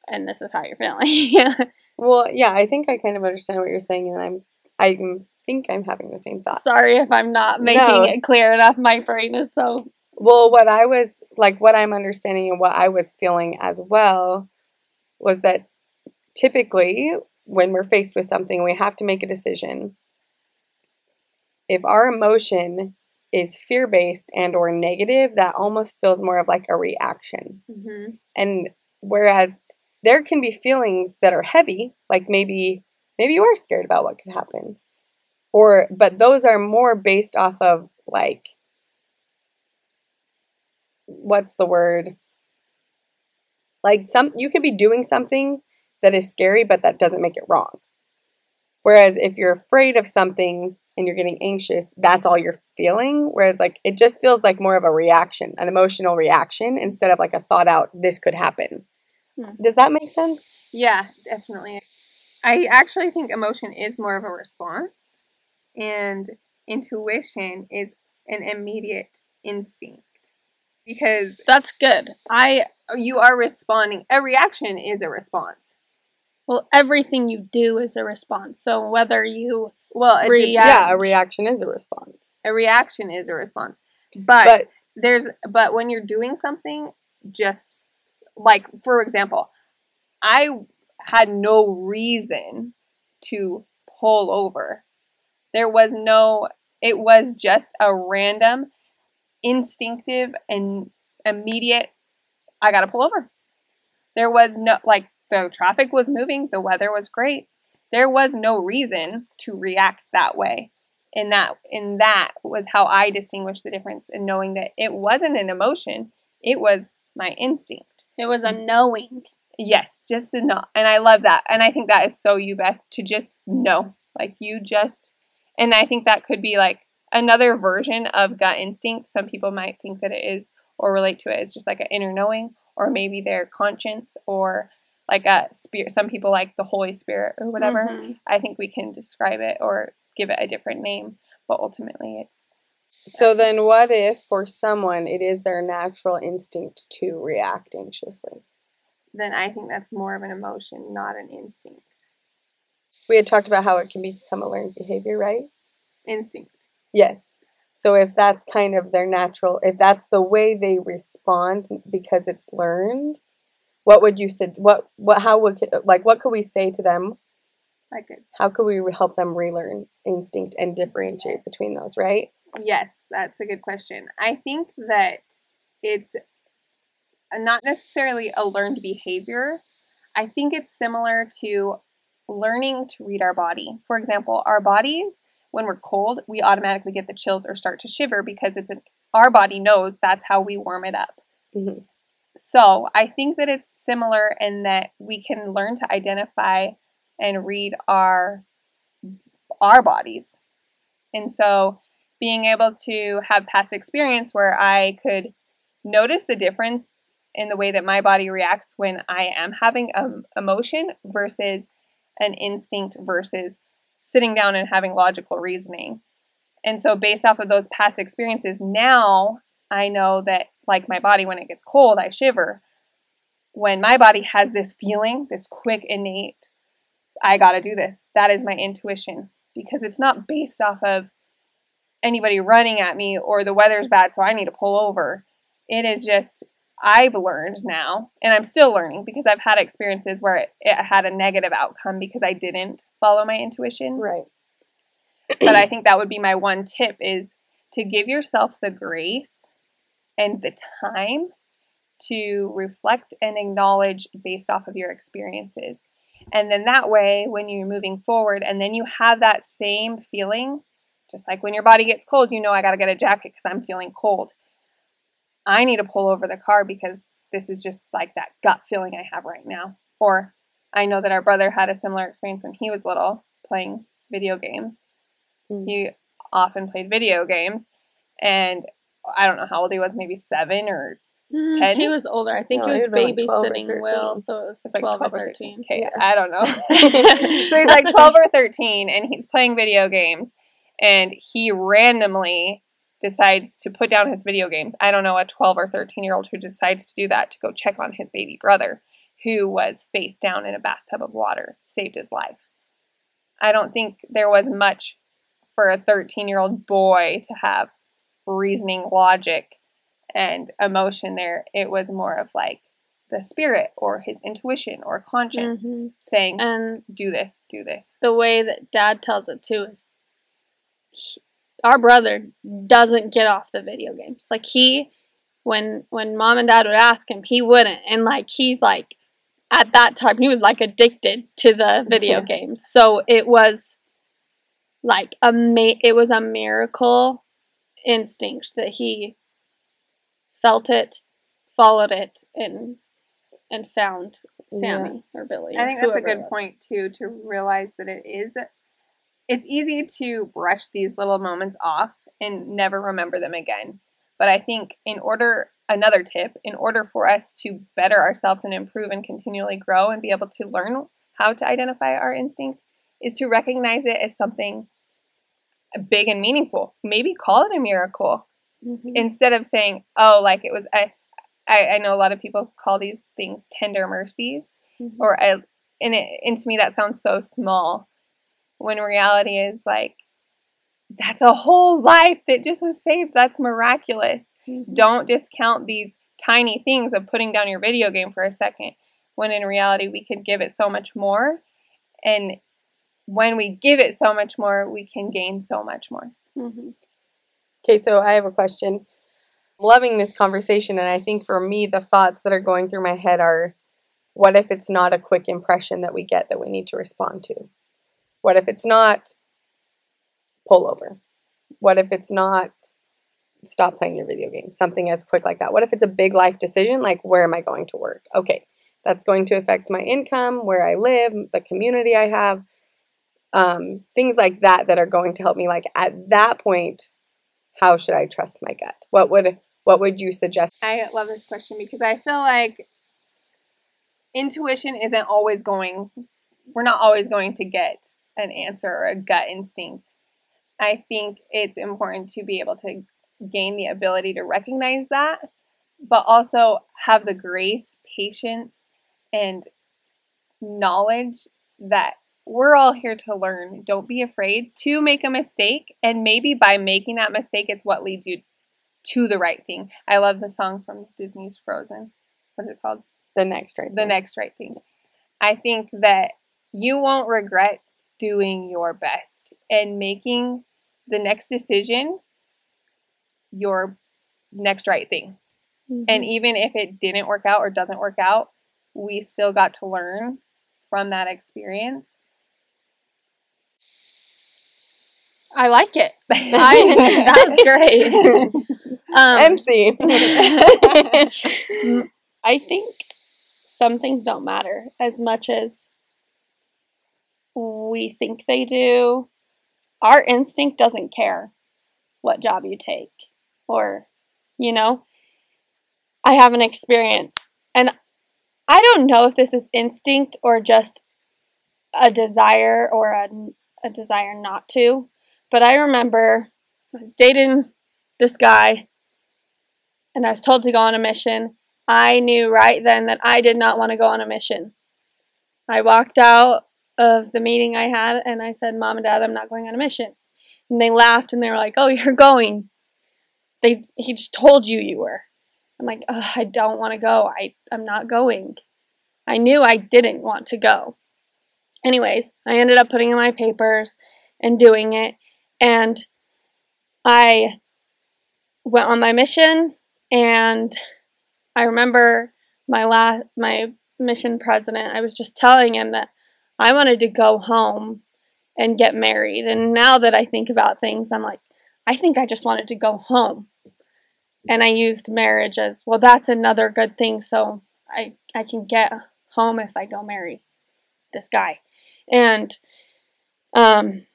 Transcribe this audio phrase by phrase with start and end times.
[0.09, 1.07] and this is how you're feeling.
[1.07, 1.55] yeah.
[1.99, 4.43] well, yeah, I think I kind of understand what you're saying, and I'm
[4.79, 4.99] I
[5.47, 6.63] think I'm having the same thought.
[6.63, 8.03] Sorry if I'm not making No.
[8.05, 8.77] it clear enough.
[8.79, 12.89] My brain is so Well, what I was like what I'm understanding and what I
[12.89, 14.49] was feeling as well
[15.19, 15.67] was that
[16.37, 17.13] typically
[17.45, 19.97] when we're faced with something, we have to make a decision.
[21.69, 22.95] If our emotion
[23.33, 27.63] is fear-based and or negative, that almost feels more of like a reaction.
[27.71, 28.11] Mm-hmm.
[28.37, 28.69] And
[29.01, 29.59] whereas
[30.03, 32.85] there can be feelings that are heavy, like maybe
[33.19, 34.77] maybe you are scared about what could happen.
[35.53, 38.47] Or but those are more based off of like
[41.07, 42.17] what's the word?
[43.83, 45.63] Like some you could be doing something
[46.03, 47.79] that is scary but that doesn't make it wrong.
[48.83, 53.31] Whereas if you're afraid of something and you're getting anxious, that's all you're feeling.
[53.33, 57.19] Whereas like it just feels like more of a reaction, an emotional reaction instead of
[57.19, 58.85] like a thought out this could happen.
[59.41, 59.53] Hmm.
[59.63, 60.69] Does that make sense?
[60.73, 61.81] Yeah, definitely.
[62.45, 65.19] I actually think emotion is more of a response,
[65.77, 66.27] and
[66.67, 67.95] intuition is
[68.27, 70.03] an immediate instinct
[70.85, 72.11] because That's good.
[72.31, 74.05] I you are responding.
[74.11, 75.75] A reaction is a response.
[76.47, 78.63] well, everything you do is a response.
[78.63, 80.49] So whether you Well, it's a-.
[80.49, 82.37] Yeah, a reaction is a response.
[82.45, 83.79] a reaction is a response,
[84.15, 86.93] but, But there's but when you're doing something,
[87.31, 87.79] just
[88.37, 89.51] like for example,
[90.23, 90.49] I
[91.01, 92.75] had no reason
[93.27, 93.65] to
[94.01, 94.85] pull over.
[95.55, 96.49] There was no.
[96.81, 98.67] It was just a random,
[99.43, 100.91] instinctive and
[101.25, 101.91] immediate.
[102.61, 103.31] I got to pull over.
[104.17, 107.49] There was no like the traffic was moving, the weather was great.
[107.93, 110.71] There was no reason to react that way.
[111.15, 115.37] And that and that was how I distinguished the difference in knowing that it wasn't
[115.37, 118.07] an emotion, it was my instinct.
[118.17, 119.23] it was a knowing.
[119.59, 120.63] Yes, just to know.
[120.75, 121.45] And I love that.
[121.47, 123.95] And I think that is so you, Beth, to just know.
[124.19, 125.13] Like you just,
[125.59, 126.81] and I think that could be like
[127.13, 129.07] another version of gut instinct.
[129.07, 131.87] Some people might think that it is or relate to it as just like an
[131.91, 134.71] inner knowing, or maybe their conscience, or
[135.09, 135.91] like a spirit.
[135.91, 137.87] Some people like the Holy Spirit or whatever.
[137.91, 138.21] Mhm.
[138.27, 141.19] I think we can describe it or give it a different name,
[141.49, 142.55] but ultimately it's
[142.95, 148.43] so then what if for someone it is their natural instinct to react anxiously?
[149.15, 151.83] then I think that's more of an emotion, not an instinct.
[153.09, 155.45] We had talked about how it can become a learned behavior, right?
[156.07, 156.51] Instinct.
[156.93, 157.33] Yes.
[157.73, 162.47] So if that's kind of their natural, if that's the way they respond because it's
[162.53, 163.19] learned,
[163.85, 164.53] what would you say?
[164.57, 167.19] What what how would like what could we say to them?
[167.91, 168.09] Like.
[168.39, 171.97] How could we help them relearn instinct and differentiate between those?
[171.97, 172.29] Right?
[172.65, 174.07] Yes, that's a good question.
[174.19, 175.19] I think that
[175.83, 176.15] it's
[177.35, 179.61] not necessarily a learned behavior.
[180.15, 181.77] I think it's similar to
[182.29, 183.79] learning to read our body.
[183.87, 187.89] For example, our bodies, when we're cold, we automatically get the chills or start to
[187.89, 188.83] shiver because it's an,
[189.15, 191.21] our body knows that's how we warm it up.
[191.57, 191.85] Mhm.
[192.37, 196.69] So I think that it's similar in that we can learn to identify
[197.21, 198.45] and read our
[199.61, 200.37] our bodies.
[201.15, 201.81] And so
[202.19, 205.35] being able to have past experience where I could
[205.85, 206.93] notice the difference
[207.35, 211.69] in the way that my body reacts when I am having um, emotion versus
[212.21, 213.59] an instinct versus
[214.01, 216.01] sitting down and having logical reasoning.
[216.65, 219.39] And so, based off of those past experiences, now
[219.71, 222.63] I know that, like my body, when it gets cold, I shiver.
[223.53, 226.49] When my body has this feeling, this quick, innate,
[227.23, 231.11] I gotta do this, that is my intuition because it's not based off of
[232.03, 235.25] anybody running at me or the weather's bad, so I need to pull over.
[235.69, 236.43] It is just,
[236.83, 241.05] I've learned now, and I'm still learning because I've had experiences where it, it had
[241.05, 243.99] a negative outcome because I didn't follow my intuition.
[243.99, 244.25] Right.
[245.41, 247.35] But I think that would be my one tip is
[247.75, 249.51] to give yourself the grace
[250.23, 251.29] and the time
[252.09, 255.85] to reflect and acknowledge based off of your experiences.
[256.33, 260.61] And then that way, when you're moving forward, and then you have that same feeling,
[261.11, 263.33] just like when your body gets cold, you know, I got to get a jacket
[263.33, 264.33] because I'm feeling cold.
[265.45, 268.95] I need to pull over the car because this is just like that gut feeling
[268.95, 269.77] I have right now.
[269.99, 270.35] Or
[270.73, 274.39] I know that our brother had a similar experience when he was little playing video
[274.39, 274.83] games.
[275.51, 275.65] Mm.
[275.67, 275.91] He
[276.33, 277.69] often played video games,
[278.21, 278.65] and
[279.17, 281.01] I don't know how old he was, maybe seven or
[281.35, 281.81] Mm, Ten?
[281.81, 282.37] He was older.
[282.37, 284.75] I think No, he was he'd like 12 or babysitting Will, so it was it's
[284.75, 285.57] like 12, 12 or or 13.
[285.57, 285.65] 13.
[285.65, 285.89] Okay, Yeah.
[285.99, 286.45] I don't know.
[287.49, 290.35] so he's like 12 or 13, and he's playing video games,
[290.81, 292.63] and he randomly
[293.01, 294.75] decides to put down his video games.
[294.81, 297.39] I don't know a 12 or 13 year old who decides to do that to
[297.41, 298.83] go check on his baby brother,
[299.25, 302.39] who was face down in a bathtub of water, saved his life.
[303.41, 304.99] I don't think there was much
[305.55, 307.69] for a 13 year old boy to have
[308.27, 309.57] reasoning logic
[310.15, 311.45] and emotion there.
[311.55, 312.61] It was more of like
[313.11, 315.93] the spirit or his intuition or conscience Mhm.
[316.01, 317.95] saying, And do this, do this.
[318.01, 319.91] the way that dad tells it too is
[320.91, 321.23] he-
[321.65, 322.27] our brother
[322.67, 324.27] doesn't get off the video games.
[324.31, 324.91] Like he
[325.45, 327.81] when when mom and dad would ask him, he wouldn't.
[327.89, 328.95] And like he's like
[329.51, 332.25] at that time he was like addicted to the video Yeah.
[332.25, 332.63] games.
[332.67, 333.77] So it was
[334.83, 337.25] like a ma- it was a miracle
[337.85, 339.17] instinct that he
[340.41, 340.97] felt it,
[341.57, 342.77] followed it and
[343.51, 344.19] and found
[344.51, 345.57] Sammy or Billy.
[345.59, 348.37] I think that's a good point too to realize that it is
[349.29, 353.81] it's easy to brush these little moments off and never remember them again.
[354.19, 358.53] But I think in order another tip, in order for us to better ourselves and
[358.53, 362.63] improve and continually grow and be able to learn how to identify our instinct
[363.01, 364.67] is to recognize it as something
[365.79, 366.75] big and meaningful.
[366.85, 368.27] Maybe call it a miracle
[368.67, 368.93] Mhm.
[368.95, 370.93] instead of saying, "Oh, like it was." I,
[371.49, 374.97] I, I know a lot of people call these things tender mercies, Mhm.
[375.01, 375.33] or I,
[375.81, 377.89] and it, and to me that sounds so small,
[378.59, 379.97] when reality is like,
[380.99, 383.13] that's a whole life that just was saved.
[383.15, 384.35] That's miraculous.
[384.49, 384.75] Mhm.
[384.75, 388.73] Don't discount these tiny things of putting down your video game for a second,
[389.17, 391.43] when in reality we could give it so much more,
[392.05, 392.41] and
[393.13, 396.13] when we give it so much more, we can gain so much more.
[396.37, 396.75] Mhm.
[397.63, 398.87] Okay, so I have a question.
[399.61, 402.97] Loving this conversation, and I think for me, the thoughts that are going through my
[402.97, 403.55] head are
[404.15, 407.25] what if it's not a quick impression that we get that we need to respond
[407.25, 407.49] to?
[408.21, 409.15] What if it's not
[410.49, 410.99] pull over?
[411.61, 412.53] What if it's not
[413.45, 414.57] stop playing your video games?
[414.57, 415.53] Something as quick like that.
[415.53, 418.05] What if it's a big life decision like where am I going to work?
[418.15, 418.47] Okay,
[418.85, 422.43] that's going to affect my income, where I live, the community I have,
[423.33, 425.49] um, things like that that are going to help me.
[425.49, 426.89] Like at that point,
[427.61, 428.77] how should I trust my gut?
[428.91, 430.59] What would what would you suggest?
[430.63, 432.57] I love this question because I feel like
[434.15, 435.91] intuition isn't always going,
[436.55, 437.77] we're not always going to get
[438.17, 439.93] an answer or a gut instinct.
[440.61, 442.83] I think it's important to be able to
[443.31, 445.21] gain the ability to recognize that,
[445.81, 448.67] but also have the grace, patience,
[449.13, 449.45] and
[450.41, 453.63] knowledge that we're all here to learn.
[453.65, 455.75] Don't be afraid to make a mistake.
[455.83, 458.23] And maybe by making that mistake, it's what leads you
[458.89, 459.71] to the right thing.
[459.87, 461.93] I love the song from Disney's Frozen.
[462.37, 462.83] What's it called?
[463.17, 463.71] The next right.
[463.71, 463.89] The thing.
[463.89, 464.57] next right thing.
[465.21, 466.13] I think that
[466.53, 467.61] you won't regret
[467.99, 470.45] doing your best and making
[470.89, 471.99] the next decision
[473.31, 473.79] your
[474.33, 475.17] next right thing.
[475.71, 475.85] Mhm.
[475.89, 478.33] And even if it didn't work out or doesn't work out,
[478.75, 480.19] we still got to learn
[480.71, 481.97] from that experience.
[485.35, 485.93] I like it.
[486.13, 487.95] I, that's great.
[488.95, 489.73] Um, see.
[492.25, 492.75] I think
[493.47, 495.69] some things don't matter as much as
[497.35, 499.09] we think they do.
[499.81, 501.33] Our instinct doesn't care
[502.03, 502.93] what job you take,
[503.49, 503.87] or,
[504.39, 504.85] you know,
[506.05, 507.17] I have an experience,
[507.55, 507.71] and
[508.49, 510.83] I don't know if this is instinct or just
[511.75, 513.09] a desire or a,
[513.65, 514.89] a desire not to,
[515.33, 516.29] but I remember
[516.75, 517.47] I was dating
[517.99, 518.69] this guy
[519.95, 521.37] and I was told to go on a mission.
[521.67, 524.53] I knew right then that I did not want to go on a mission.
[525.49, 526.43] I walked out
[526.79, 529.55] of the meeting I had and I said, Mom and Dad, I'm not going on
[529.55, 529.95] a mission.
[530.51, 532.51] And they laughed and they were like, Oh, you're going.
[533.43, 535.01] They he just told you you were.
[535.59, 537.09] I'm like, I don't want to go.
[537.09, 538.37] I, I'm not going.
[539.07, 540.77] I knew I didn't want to go.
[541.65, 543.77] Anyways, I ended up putting in my papers
[544.21, 544.95] and doing it.
[545.43, 545.85] And
[546.85, 547.41] I
[548.45, 549.57] went on my mission
[549.91, 550.53] and
[551.35, 552.13] I remember
[552.49, 555.89] my last my mission president, I was just telling him that
[556.39, 557.83] I wanted to go home
[558.39, 559.27] and get married.
[559.27, 561.21] And now that I think about things, I'm like,
[561.67, 563.27] I think I just wanted to go home.
[564.29, 567.01] And I used marriage as well, that's another good thing.
[567.01, 568.73] So I, I can get
[569.11, 570.23] home if I go marry
[570.93, 571.41] this guy.
[571.91, 572.39] And
[573.35, 573.87] um,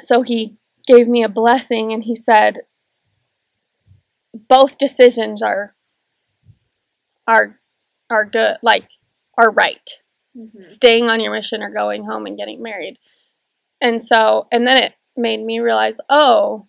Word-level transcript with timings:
so 0.00 0.22
he 0.22 0.56
gave 0.86 1.08
me 1.08 1.22
a 1.22 1.28
blessing 1.28 1.92
and 1.92 2.04
he 2.04 2.14
said, 2.14 2.60
both 4.48 4.78
decisions 4.78 5.42
are 5.42 5.74
are 7.26 7.58
are 8.10 8.24
good 8.24 8.56
like 8.62 8.88
are 9.38 9.50
right. 9.50 9.90
Mm-hmm. 10.36 10.62
Staying 10.62 11.08
on 11.08 11.20
your 11.20 11.32
mission 11.32 11.62
or 11.62 11.70
going 11.70 12.04
home 12.04 12.26
and 12.26 12.36
getting 12.36 12.62
married. 12.62 12.98
And 13.80 14.00
so 14.00 14.46
and 14.52 14.66
then 14.66 14.76
it 14.76 14.94
made 15.16 15.42
me 15.42 15.60
realize 15.60 15.98
oh 16.08 16.68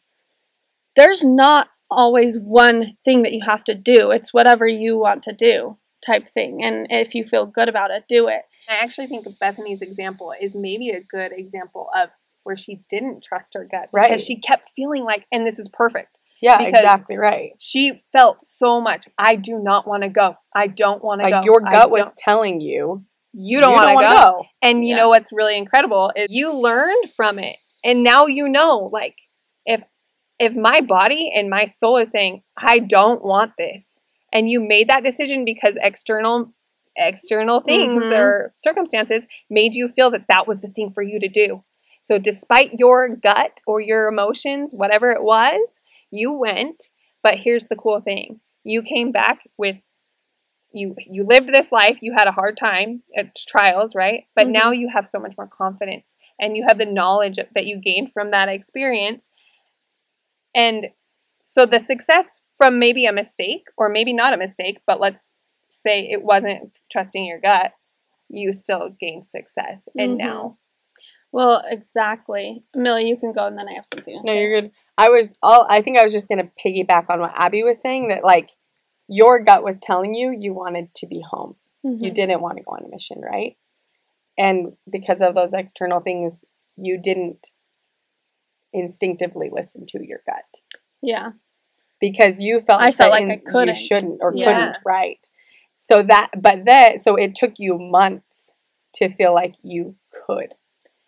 there's 0.95 1.23
not 1.23 1.67
always 1.91 2.37
one 2.37 2.97
thing 3.05 3.21
that 3.23 3.33
you 3.33 3.41
have 3.45 3.63
to 3.65 3.75
do. 3.75 4.11
It's 4.11 4.33
whatever 4.33 4.67
you 4.67 4.97
want 4.97 5.23
to 5.23 5.33
do 5.33 5.77
type 6.05 6.29
thing. 6.29 6.63
And 6.63 6.87
if 6.89 7.13
you 7.13 7.23
feel 7.23 7.45
good 7.45 7.69
about 7.69 7.91
it 7.91 8.05
do 8.07 8.27
it. 8.27 8.41
I 8.69 8.83
actually 8.83 9.07
think 9.07 9.25
Bethany's 9.39 9.81
example 9.81 10.33
is 10.41 10.55
maybe 10.55 10.89
a 10.89 11.01
good 11.01 11.31
example 11.31 11.89
of 11.95 12.09
where 12.47 12.57
she 12.57 12.79
didn't 12.89 13.23
trust 13.23 13.53
her 13.53 13.67
gut 13.69 13.89
Right. 13.93 14.09
because 14.09 14.25
she 14.25 14.39
kept 14.39 14.71
feeling 14.75 15.03
like, 15.03 15.25
and 15.31 15.45
this 15.45 15.59
is 15.59 15.69
perfect. 15.71 16.19
Yeah, 16.41 16.57
Because- 16.57 16.79
exactly 16.79 17.17
right. 17.17 17.51
She 17.59 18.01
felt 18.11 18.43
so 18.43 18.79
much. 18.81 19.05
I 19.17 19.35
do 19.35 19.59
not 19.59 19.87
want 19.87 20.03
to 20.03 20.09
go. 20.09 20.37
I 20.55 20.67
don't 20.67 21.03
want 21.03 21.21
to 21.21 21.27
Like 21.29 21.43
go. 21.43 21.43
your 21.43 21.67
I 21.67 21.71
gut 21.71 21.89
was 21.91 21.99
don't- 22.01 22.17
telling 22.17 22.61
you 22.61 23.05
you 23.33 23.61
don't 23.61 23.73
want 23.73 23.89
to 23.89 23.93
wanna 23.95 24.15
go. 24.15 24.43
And 24.63 24.83
you 24.85 24.91
Yeah. 24.91 25.01
know 25.03 25.09
what's 25.09 25.31
really 25.31 25.57
incredible 25.57 26.11
is 26.15 26.33
you 26.33 26.51
learned 26.53 27.11
from 27.11 27.37
it. 27.37 27.57
And 27.83 28.01
now 28.03 28.25
you 28.25 28.47
know 28.49 28.89
like 28.91 29.15
if 29.65 29.83
if 30.39 30.55
my 30.55 30.81
body 30.81 31.31
and 31.35 31.49
my 31.49 31.65
soul 31.65 31.97
is 31.97 32.09
saying 32.11 32.43
I 32.55 32.79
don't 32.79 33.23
want 33.23 33.53
this 33.57 33.99
and 34.31 34.49
you 34.49 34.59
made 34.61 34.87
that 34.89 35.03
decision 35.03 35.43
because 35.45 35.77
external 35.81 36.53
external 36.95 37.61
things 37.61 38.05
Mhm. 38.11 38.17
or 38.17 38.53
circumstances 38.55 39.27
made 39.49 39.75
you 39.75 39.87
feel 39.87 40.09
that 40.11 40.27
that 40.29 40.47
was 40.47 40.61
the 40.61 40.67
thing 40.69 40.91
for 40.91 41.03
you 41.03 41.19
to 41.19 41.27
do. 41.27 41.63
So 42.07 42.17
despite 42.17 42.79
your 42.79 43.09
gut 43.09 43.59
or 43.67 43.81
your 43.81 44.07
emotions, 44.07 44.71
whatever 44.71 45.11
it 45.11 45.21
was, 45.21 45.81
you 46.09 46.31
went, 46.31 46.85
but 47.21 47.35
here's 47.35 47.67
the 47.67 47.75
cool 47.75 47.99
thing. 47.99 48.39
You 48.63 48.81
came 48.81 49.11
back 49.11 49.39
with 49.57 49.89
you 50.71 50.95
you 51.05 51.25
lived 51.25 51.49
this 51.49 51.71
life 51.71 51.97
you 52.01 52.13
had 52.13 52.27
a 52.27 52.31
hard 52.31 52.57
time 52.57 53.01
at 53.17 53.35
trials 53.35 53.95
right 53.95 54.25
but 54.35 54.47
Mhm. 54.47 54.51
now 54.53 54.71
you 54.71 54.89
have 54.89 55.07
so 55.07 55.19
much 55.19 55.35
more 55.37 55.47
confidence 55.47 56.15
and 56.39 56.57
you 56.57 56.65
have 56.67 56.77
the 56.77 56.85
knowledge 56.85 57.39
that 57.55 57.65
you 57.65 57.77
gained 57.77 58.11
from 58.13 58.31
that 58.31 58.49
experience 58.49 59.31
and 60.55 60.87
so 61.43 61.65
the 61.65 61.79
success 61.79 62.41
from 62.57 62.79
maybe 62.79 63.05
a 63.05 63.13
mistake 63.13 63.65
or 63.77 63.89
maybe 63.89 64.13
not 64.13 64.33
a 64.33 64.37
mistake 64.37 64.79
but 64.85 64.99
let's 64.99 65.33
say 65.71 66.07
it 66.09 66.23
wasn't 66.23 66.71
trusting 66.91 67.25
your 67.25 67.39
gut 67.39 67.73
you 68.29 68.51
still 68.51 68.89
gained 68.99 69.25
success 69.25 69.87
and 69.97 70.11
Mhm. 70.13 70.17
now 70.17 70.57
Well, 71.37 71.61
exactly. 71.69 72.63
Millie, 72.73 73.07
you 73.07 73.15
can 73.15 73.31
go, 73.31 73.45
and 73.45 73.59
then 73.59 73.69
I 73.69 73.73
have 73.73 73.85
something 73.93 74.15
to 74.15 74.25
say. 74.25 74.33
No, 74.33 74.33
say. 74.33 74.41
you're 74.41 74.61
good. 74.61 74.71
I 74.97 75.09
was 75.09 75.29
all 75.43 75.67
I 75.69 75.81
think 75.83 75.99
I 75.99 76.03
was 76.03 76.11
just 76.11 76.27
gonna 76.29 76.49
piggyback 76.65 77.11
on 77.11 77.19
what 77.19 77.31
Abby 77.35 77.61
was 77.63 77.79
saying 77.79 78.07
that 78.07 78.23
like 78.23 78.49
your 79.07 79.39
gut 79.43 79.63
was 79.63 79.75
telling 79.79 80.15
you 80.15 80.31
you 80.35 80.55
wanted 80.55 80.95
to 80.95 81.05
be 81.05 81.21
home. 81.21 81.55
You 81.83 82.09
Mhm. 82.09 82.13
didn't 82.15 82.41
want 82.41 82.57
to 82.57 82.63
go 82.63 82.71
on 82.71 82.85
a 82.85 82.89
mission, 82.89 83.21
right? 83.21 83.55
And 84.35 84.77
because 84.89 85.21
of 85.21 85.35
those 85.35 85.53
external 85.53 85.99
things, 85.99 86.43
you 86.75 86.97
didn't 86.97 87.51
instinctively 88.73 89.49
listen 89.51 89.85
to 89.89 90.03
your 90.03 90.21
gut 90.25 90.43
Yeah. 91.03 91.33
because 91.99 92.41
you 92.41 92.59
felt 92.61 92.81
I 92.81 92.91
felt 92.91 93.11
like 93.11 93.29
I 93.29 93.35
couldn't. 93.37 93.75
you 93.79 93.85
shouldn't 93.85 94.21
or 94.23 94.33
Yeah. 94.35 94.45
couldn't, 94.45 94.77
right? 94.83 95.29
So 95.77 96.01
that, 96.01 96.31
but 96.35 96.65
that, 96.65 96.99
so 96.99 97.15
it 97.15 97.35
took 97.35 97.59
you 97.59 97.77
months 97.77 98.53
to 98.95 99.09
feel 99.09 99.33
like 99.35 99.53
you 99.61 99.95
could. 100.11 100.55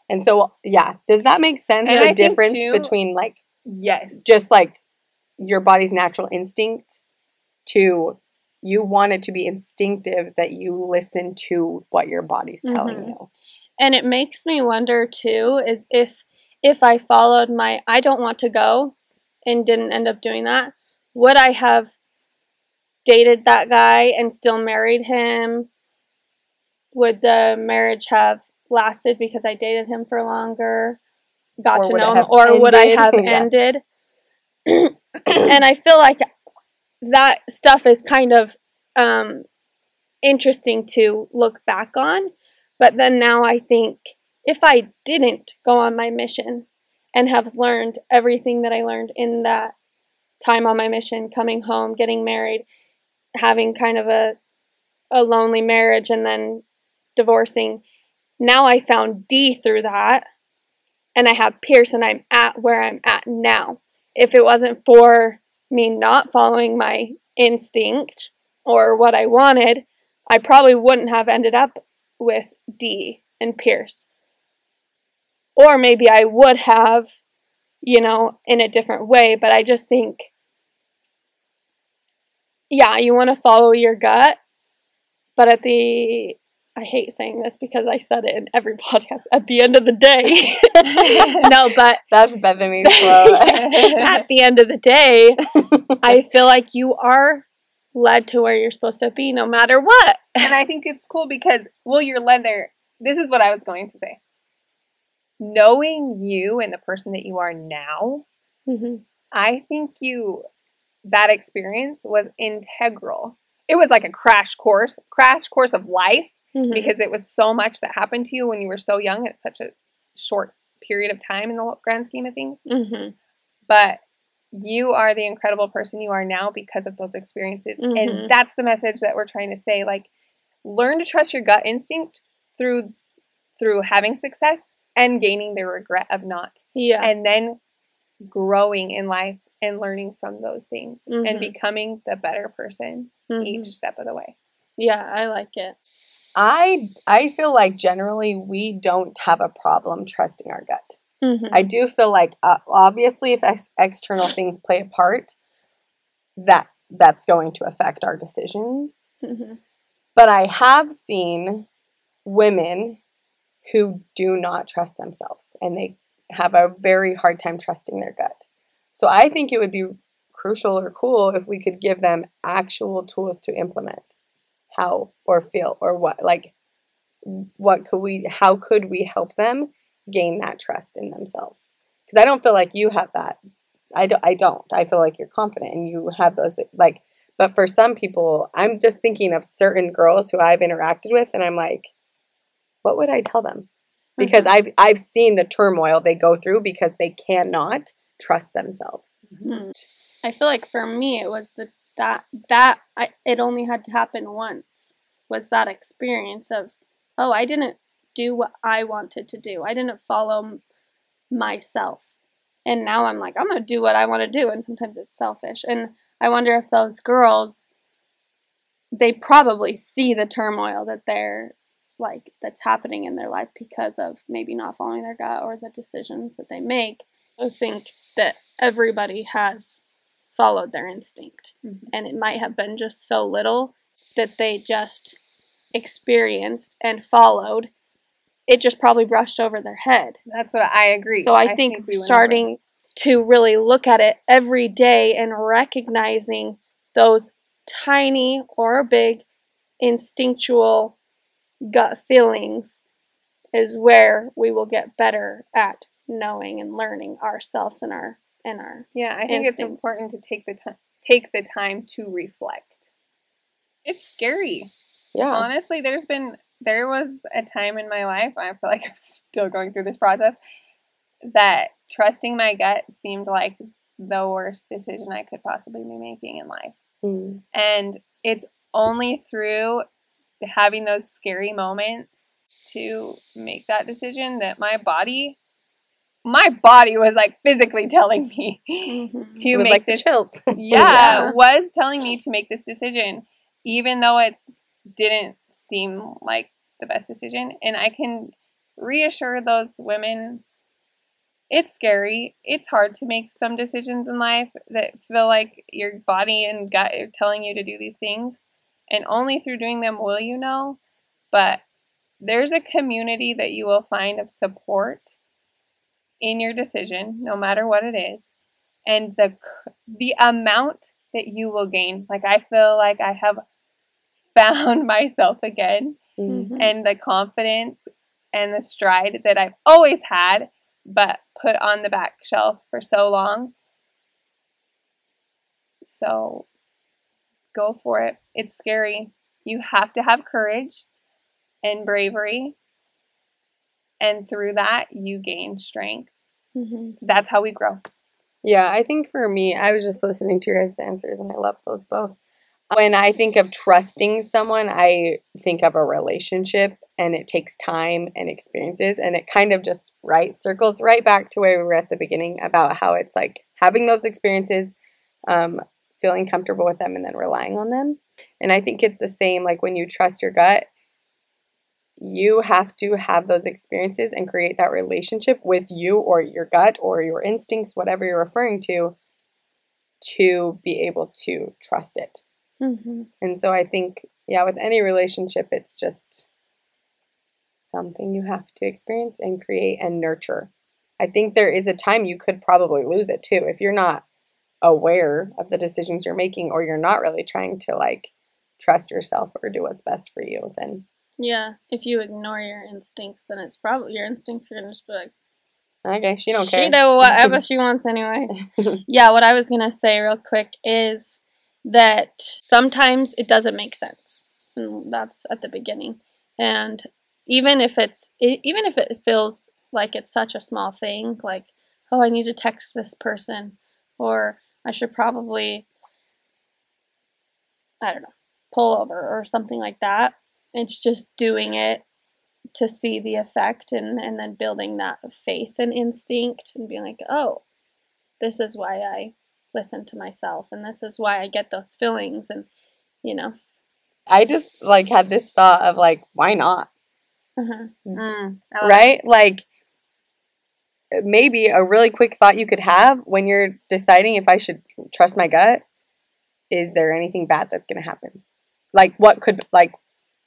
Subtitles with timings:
[0.10, 1.88] And so, yeah, does that make sense?
[1.90, 4.80] And the I difference too- between like yes just like
[5.38, 7.00] your body's natural instinct
[7.68, 8.20] to
[8.62, 13.08] you want it to be instinctive that you listen to what your body's telling Mhm.
[13.08, 13.30] you.
[13.80, 16.24] And it makes me wonder too is if
[16.64, 18.96] if I followed my I don't want to go
[19.46, 20.74] and didn't end up doing that,
[21.14, 21.92] would I have
[23.06, 25.70] dated that guy and still married him?
[26.94, 31.00] Would the marriage have lasted because I dated him for longer,
[31.64, 33.42] got Or to know him, or would I have Yeah.
[33.42, 33.78] ended?
[34.66, 36.20] and I feel like
[37.02, 38.56] that stuff is kind of
[38.96, 39.44] um,
[40.22, 42.30] interesting to look back on.
[42.78, 44.00] But then now I think
[44.46, 46.68] if I didn't go on my mission
[47.14, 49.74] and have learned everything that I learned in that
[50.46, 52.66] time on my mission, coming home, getting married,
[53.36, 54.34] having kind of a
[55.12, 56.64] a lonely marriage and then
[57.16, 57.82] divorcing,
[58.40, 60.26] now I found D through that
[61.16, 63.82] and I have Pierce and I'm at where I'm at now.
[64.16, 68.32] If it wasn't for me not following my instinct
[68.66, 69.86] or what I wanted,
[70.30, 71.86] I probably wouldn't have ended up
[72.20, 72.46] with
[72.78, 74.06] D and Pierce.
[75.56, 77.08] Or maybe I would have,
[77.82, 80.20] you know, in a different way, but I just think,
[82.70, 84.38] yeah, you want to follow your gut,
[85.36, 86.36] but at the,
[86.80, 89.86] I hate saying this because I said it in every podcast, at the end of
[89.86, 90.56] the day,
[91.50, 93.34] no, but That's Bethany's flow.
[93.34, 95.36] at the end of the day,
[96.04, 97.46] I feel like you are
[97.94, 100.18] led to where you're supposed to be no matter what.
[100.36, 102.72] and I think it's cool because well, you're led there.
[103.00, 104.20] This is what I was going to say.
[105.40, 108.26] Knowing you and the person that you are now,
[108.68, 108.98] Mm-hmm.
[109.34, 110.44] I think you
[111.06, 113.40] that experience was integral.
[113.68, 116.74] It was like a crash course, crash course of life Mm-hmm.
[116.74, 119.40] because it was so much that happened to you when you were so young at
[119.40, 119.70] such a
[120.18, 122.62] short period of time in the grand scheme of things.
[122.68, 123.10] Mm-hmm.
[123.68, 124.00] But
[124.52, 127.80] you are the incredible person you are now because of those experiences.
[127.80, 127.98] Mhm.
[128.00, 130.10] And that's the message that we're trying to say like
[130.66, 132.22] learn to trust your gut instinct
[132.58, 132.94] through
[133.60, 136.54] through having success and gaining the regret of not.
[136.74, 137.04] Yeah.
[137.06, 137.60] And then
[138.28, 141.40] growing in life and learning from those things and Mhm.
[141.40, 143.46] becoming the better person Mhm.
[143.46, 144.36] each step of the way.
[144.78, 145.76] Yeah, I like it.
[146.36, 150.98] I I feel like generally we don't have a problem trusting our gut.
[151.24, 151.54] Mm-hmm.
[151.54, 155.34] I do feel like uh, obviously if ex- external things play a part,
[156.38, 159.04] that that's going to affect our decisions.
[159.24, 159.56] mm-hmm.
[160.16, 161.68] But I have seen
[162.26, 162.98] women
[163.72, 165.98] who do not trust themselves and they
[166.32, 168.46] have a very hard time trusting their gut.
[168.94, 169.86] So I think it would be
[170.34, 174.04] crucial or cool if we could give them actual tools to implement
[174.80, 176.54] how or feel or what like
[177.58, 179.72] what could we how could we help them
[180.12, 181.74] gain that trust in themselves?
[182.06, 183.38] Because i don't feel like you have that.
[183.96, 184.66] I, do, I don't.
[184.72, 187.02] I feel like you're confident and you have those like
[187.38, 191.44] but for some people i'm just thinking of certain girls who i've interacted with and
[191.44, 191.86] i'm like
[192.84, 193.70] what would i tell them?
[194.18, 199.26] Because i've i've seen the turmoil they go through because they cannot trust themselves.
[199.34, 199.72] Mhm.
[200.24, 203.92] I feel like for me it was the that that I, it only had to
[203.92, 204.96] happen once
[205.30, 206.72] was that experience of
[207.20, 207.78] oh I didn't
[208.16, 210.60] do what I wanted to do I didn't follow
[211.32, 212.02] myself
[212.66, 214.50] And now I'm like, I'm to do what I want to do.
[214.50, 215.64] And sometimes it's selfish.
[215.68, 215.90] And
[216.22, 217.68] I wonder if those girls,
[218.92, 221.56] they probably see the turmoil that they're
[221.98, 225.70] like, that's happening in their life because of maybe not following their gut or the
[225.74, 227.04] decisions that they make.
[227.40, 229.82] I think that everybody has
[230.40, 231.54] followed their instinct.
[231.66, 231.90] Mhm.
[231.92, 233.76] And it might have been just so little
[234.16, 235.20] that they just
[235.74, 237.72] experienced and followed.
[238.48, 240.20] It just probably brushed over their head.
[240.26, 241.24] That's what I agree.
[241.24, 242.60] So I, think, we starting
[243.00, 246.58] to really look at it every day and recognizing
[246.96, 247.32] those
[247.68, 249.24] tiny or big
[249.80, 250.98] instinctual
[251.70, 252.84] gut feelings
[253.54, 258.88] is where we will get better at knowing and learning ourselves and our and our
[258.96, 262.90] Yeah, I think it's important to take the time take the time to reflect.
[263.86, 264.66] It's scary.
[265.16, 265.34] Yeah.
[265.34, 269.50] Honestly, there's been there was a time in my life, I feel like I'm still
[269.50, 270.36] going through this process,
[271.34, 273.58] that trusting my gut seemed like
[273.98, 276.74] the worst decision I could possibly be making in life.
[277.04, 277.42] Mm.
[277.54, 279.84] And it's only through
[280.42, 282.40] having those scary moments
[282.72, 285.38] to make that decision that my body
[286.32, 289.36] my body was like physically telling me Mhm.
[289.42, 290.32] to make like this chills.
[290.58, 291.32] yeah, Yeah.
[291.32, 293.26] was telling me to make this decision,
[293.66, 294.36] even though it
[294.98, 297.54] didn't seem like the best decision.
[297.62, 298.32] And I can
[298.78, 300.44] reassure those women
[301.50, 302.36] it's scary.
[302.44, 306.92] It's hard to make some decisions in life that feel like your body and gut
[306.94, 308.44] are telling you to do these things.
[308.92, 310.80] And only through doing them will you know.
[311.32, 311.62] But
[312.20, 315.02] there's a community that you will find of support
[316.22, 318.34] in your decision, no matter what it is
[318.86, 319.36] and the
[319.88, 322.06] the amount that you will gain.
[322.10, 323.40] Like I feel like I have
[324.38, 326.50] found myself again Mm.
[326.50, 326.58] Mhm.
[326.62, 327.88] and the confidence
[328.34, 330.50] and the stride that I've always had
[330.86, 333.54] but put on the back shelf for so long.
[335.84, 336.48] So
[337.56, 338.18] go for it.
[338.36, 339.12] It's scary.
[339.46, 340.86] You have to have courage
[341.64, 342.56] and bravery.
[344.00, 346.12] And through that, you gain strength.
[346.56, 346.98] Mhm.
[347.02, 347.80] That's how we grow.
[348.44, 351.58] Yeah, I think for me, I was just listening to your answers and I love
[351.66, 352.16] those both.
[352.76, 358.10] When I think of trusting someone, I think of a relationship and it takes time
[358.16, 361.74] and experiences and it kind of just right circles right back to where we were
[361.74, 364.76] at the beginning about how it's like having those experiences,
[365.28, 365.60] um,
[366.02, 367.98] feeling comfortable with them and then relying on them.
[368.40, 370.66] And I think it's the same like when you trust your gut,
[372.02, 376.78] you have to have those experiences and create that relationship with you or your gut
[376.82, 378.96] or your instincts, whatever you're referring to,
[380.16, 382.20] to be able to trust it.
[382.62, 383.08] Mhm.
[383.22, 386.28] And so I think, yeah, with any relationship, it's just
[387.62, 390.52] something you have to experience and create and nurture.
[391.00, 394.06] I think there is a time you could probably lose it too if you're not
[394.62, 398.10] aware of the decisions you're making or you're not really trying to like
[398.60, 400.86] trust yourself or do what's best for you then
[401.20, 404.94] Yeah, if you ignore your instincts, then it's probably your instincts are gonna just be
[404.94, 405.12] like,
[405.86, 406.66] okay she don't care.
[406.66, 408.28] she do whatever she wants anyway.
[408.88, 411.20] yeah, what I was gonna say real quick is
[411.66, 416.00] that sometimes it doesn't make sense, and that's at the beginning.
[416.40, 416.82] And
[417.28, 421.46] even if it's even if it feels like it's such a small thing, like
[421.92, 423.58] oh, I need to text this person,
[423.98, 425.68] or I should probably,
[427.82, 428.14] I don't know,
[428.54, 430.14] pull over or something like that.
[430.54, 431.84] It's just doing it
[432.56, 437.00] to see the effect and, and then building that faith and instinct and being like,
[437.10, 437.44] oh,
[438.20, 439.14] this is why I
[439.54, 442.46] listen to myself and this is why I get those feelings and
[443.02, 443.34] you know.
[444.08, 446.70] i just like had this thought of like why not?
[447.38, 449.02] Uh Mm, I love right?
[449.06, 449.46] like
[450.92, 454.62] maybe a really quick thought you could have when you're deciding if i should
[454.94, 455.62] trust my gut
[456.52, 458.24] is there anything bad that's going to happen?
[458.74, 459.74] Like what could like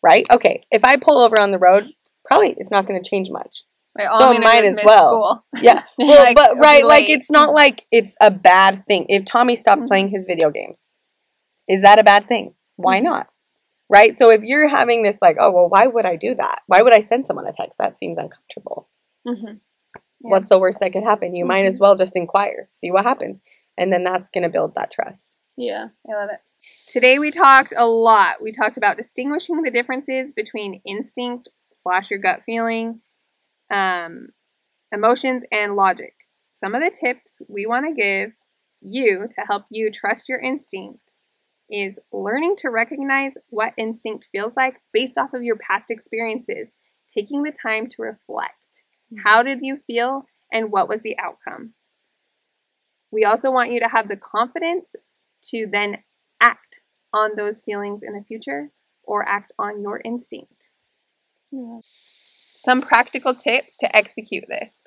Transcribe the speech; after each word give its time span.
right 0.03 0.27
okay 0.31 0.65
if 0.71 0.85
i 0.85 0.97
pull 0.97 1.19
over 1.19 1.39
on 1.39 1.51
the 1.51 1.59
road 1.59 1.91
probably 2.25 2.55
it's 2.59 2.71
not 2.71 2.87
going 2.87 3.03
to 3.03 3.09
change 3.09 3.31
much 3.31 3.63
Right, 3.95 4.09
So 4.19 4.33
might 4.33 4.65
as 4.65 4.79
well. 4.83 5.45
School. 5.53 5.63
yeah 5.63 5.83
well, 5.99 6.25
Like, 6.25 6.35
but 6.35 6.57
right 6.57 6.83
like 6.87 7.11
it's 7.11 7.31
not 7.31 7.53
like 7.53 7.85
it's 7.91 8.17
a 8.23 8.31
bad 8.31 8.87
thing 8.87 9.05
if 9.09 9.25
tommy 9.25 9.55
stopped 9.57 9.83
Mhm. 9.83 9.89
playing 9.89 10.09
his 10.09 10.25
video 10.27 10.51
games 10.51 10.87
is 11.69 11.83
that 11.83 11.99
a 11.99 12.03
bad 12.05 12.27
thing 12.27 12.55
why 12.77 13.01
Mhm. 13.01 13.05
not 13.05 13.27
right 13.91 14.15
so 14.15 14.31
if 14.31 14.43
you're 14.43 14.69
having 14.69 15.03
this 15.03 15.19
like 15.21 15.37
oh 15.39 15.51
well 15.51 15.69
why 15.69 15.87
would 15.87 16.07
i 16.07 16.17
do 16.17 16.35
that 16.35 16.63
why 16.67 16.81
would 16.81 16.95
i 16.95 17.01
send 17.01 17.27
someone 17.27 17.47
a 17.47 17.53
text 17.53 17.79
that 17.79 17.99
seems 17.99 18.17
uncomfortable 18.17 18.89
hmm 19.27 19.35
Yeah. 19.35 19.55
what's 20.21 20.49
the 20.49 20.59
worst 20.59 20.81
that 20.81 20.93
could 20.95 21.05
happen 21.05 21.35
you 21.35 21.45
might 21.45 21.67
as 21.67 21.79
well 21.79 21.95
just 21.95 22.17
inquire 22.17 22.69
see 22.71 22.91
what 22.91 23.05
happens 23.05 23.41
and 23.77 23.93
then 23.93 24.05
that's 24.05 24.31
going 24.31 24.45
to 24.45 24.49
build 24.49 24.75
that 24.75 24.91
trust 24.91 25.25
Yeah. 25.57 25.89
I 26.09 26.13
love 26.15 26.31
it. 26.33 26.41
Today 26.93 27.19
we 27.19 27.31
talked 27.31 27.73
a 27.75 27.87
lot. 27.87 28.43
We 28.43 28.53
talked 28.53 28.77
about 28.77 28.99
distinguishing 28.99 29.63
the 29.63 29.71
differences 29.71 30.31
between 30.31 30.83
instinct 30.85 31.49
slash 31.75 32.11
your 32.11 32.21
gut 32.21 32.43
feeling, 32.45 33.01
um, 33.71 34.29
emotions, 34.93 35.43
and 35.51 35.75
logic. 35.75 36.15
Some 36.51 36.75
of 36.75 36.83
the 36.83 36.91
tips 36.91 37.41
we 37.49 37.65
want 37.65 37.87
to 37.87 37.95
give 37.95 38.33
you 38.83 39.27
to 39.27 39.41
help 39.47 39.65
you 39.71 39.91
trust 39.91 40.29
your 40.29 40.39
instinct 40.39 41.17
is 41.71 41.99
learning 42.13 42.57
to 42.59 42.69
recognize 42.69 43.39
what 43.49 43.73
instinct 43.79 44.27
feels 44.31 44.55
like 44.55 44.83
based 44.93 45.17
off 45.17 45.33
of 45.33 45.43
your 45.43 45.57
past 45.57 45.91
experiences, 45.91 46.75
taking 47.09 47.43
the 47.43 47.53
time 47.53 47.87
to 47.89 48.03
reflect. 48.03 48.53
How 49.25 49.43
did 49.43 49.61
you 49.63 49.79
feel 49.87 50.27
and 50.53 50.71
what 50.71 50.91
was 50.91 51.01
the 51.01 51.17
outcome? 51.19 51.73
We 53.11 53.25
also 53.25 53.51
want 53.51 53.73
you 53.73 53.81
to 53.81 53.89
have 53.89 54.09
the 54.09 54.17
confidence 54.19 54.95
to 55.45 55.67
then 55.67 56.03
act 56.43 56.81
on 57.13 57.37
those 57.37 57.63
feelings 57.63 58.03
in 58.03 58.13
the 58.13 58.25
future 58.25 58.71
or 59.05 59.27
act 59.27 59.53
on 59.59 59.81
your 59.81 60.01
instinct. 60.05 60.69
Yeah. 61.51 61.79
Some 61.83 62.83
practical 62.83 63.35
tips 63.35 63.79
to 63.79 63.97
execute 63.97 64.45
this. 64.49 64.85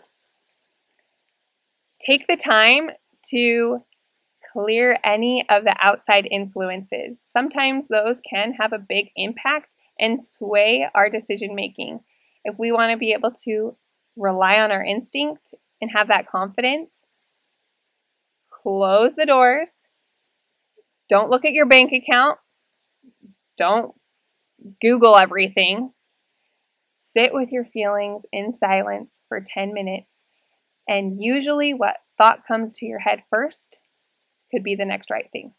Take 2.06 2.28
the 2.28 2.38
time 2.38 2.92
to 3.32 3.80
clear 4.54 4.98
any 5.04 5.46
of 5.50 5.64
the 5.64 5.76
outside 5.80 6.28
influences. 6.30 7.20
Sometimes 7.22 7.88
those 7.88 8.22
can 8.22 8.54
have 8.60 8.74
a 8.74 8.80
big 8.80 9.10
impact 9.16 9.76
and 10.00 10.22
sway 10.22 10.88
our 10.94 11.10
decision 11.10 11.56
making. 11.56 12.02
If 12.44 12.60
we 12.60 12.72
want 12.72 12.92
to 12.92 12.98
be 12.98 13.12
able 13.12 13.32
to 13.46 13.76
rely 14.16 14.60
on 14.60 14.72
our 14.72 14.84
instinct 14.84 15.54
and 15.82 15.92
have 15.92 16.08
that 16.08 16.28
confidence, 16.28 17.06
close 18.50 19.16
the 19.16 19.26
doors. 19.26 19.88
Don't 21.10 21.30
look 21.30 21.46
at 21.46 21.54
your 21.54 21.68
bank 21.68 21.92
account. 21.94 22.38
Don't 23.58 23.94
Google 24.82 25.18
everything. 25.18 25.92
Sit 26.98 27.34
with 27.34 27.52
your 27.52 27.66
feelings 27.66 28.26
in 28.32 28.52
silence 28.52 29.22
for 29.28 29.42
10 29.46 29.74
minutes. 29.74 30.26
And 30.88 31.18
usually, 31.20 31.74
what 31.74 31.98
thought 32.18 32.46
comes 32.48 32.78
to 32.78 32.86
your 32.86 33.00
head 33.00 33.24
first 33.32 33.80
could 34.52 34.64
be 34.64 34.76
the 34.76 34.86
next 34.86 35.10
right 35.10 35.30
thing. 35.32 35.54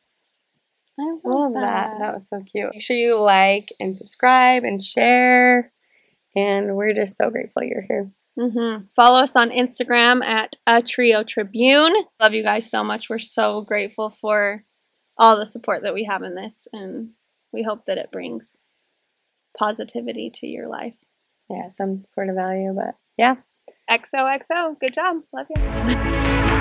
I 0.98 1.16
love, 1.24 1.52
that. 1.54 1.60
that. 1.60 1.98
That 1.98 2.14
was 2.14 2.28
so 2.28 2.42
cute. 2.42 2.70
Make 2.72 2.82
sure 2.82 2.96
you 2.96 3.20
like 3.20 3.68
and 3.78 3.96
subscribe 3.96 4.64
and 4.64 4.82
share. 4.82 5.72
And 6.34 6.74
we're 6.76 6.94
just 6.94 7.16
so 7.16 7.30
grateful 7.30 7.62
you're 7.62 7.84
here. 7.86 8.10
hmm 8.38 8.84
Follow 8.94 9.20
us 9.20 9.36
on 9.36 9.50
Instagram 9.50 10.24
at 10.24 10.56
a 10.66 10.82
Trio 10.82 11.22
Tribune. 11.22 11.94
Love 12.20 12.34
you 12.34 12.42
guys 12.42 12.70
so 12.70 12.82
much. 12.82 13.10
We're 13.10 13.18
so 13.18 13.62
grateful 13.62 14.10
for 14.10 14.62
all 15.18 15.36
the 15.36 15.46
support 15.46 15.82
that 15.82 15.94
we 15.94 16.04
have 16.04 16.22
in 16.22 16.34
this, 16.34 16.68
and 16.72 17.10
we 17.52 17.62
hope 17.62 17.86
that 17.86 17.98
it 17.98 18.10
brings 18.10 18.60
positivity 19.58 20.30
to 20.30 20.46
your 20.46 20.68
life. 20.68 20.96
Yeah, 21.48 21.66
some 21.66 22.04
sort 22.04 22.28
of 22.28 22.34
value, 22.34 22.72
but 22.74 22.96
yeah. 23.16 23.36
XOXO. 23.90 24.78
Good 24.80 24.94
job. 24.94 25.22
Love 25.32 25.46
you. 25.54 26.52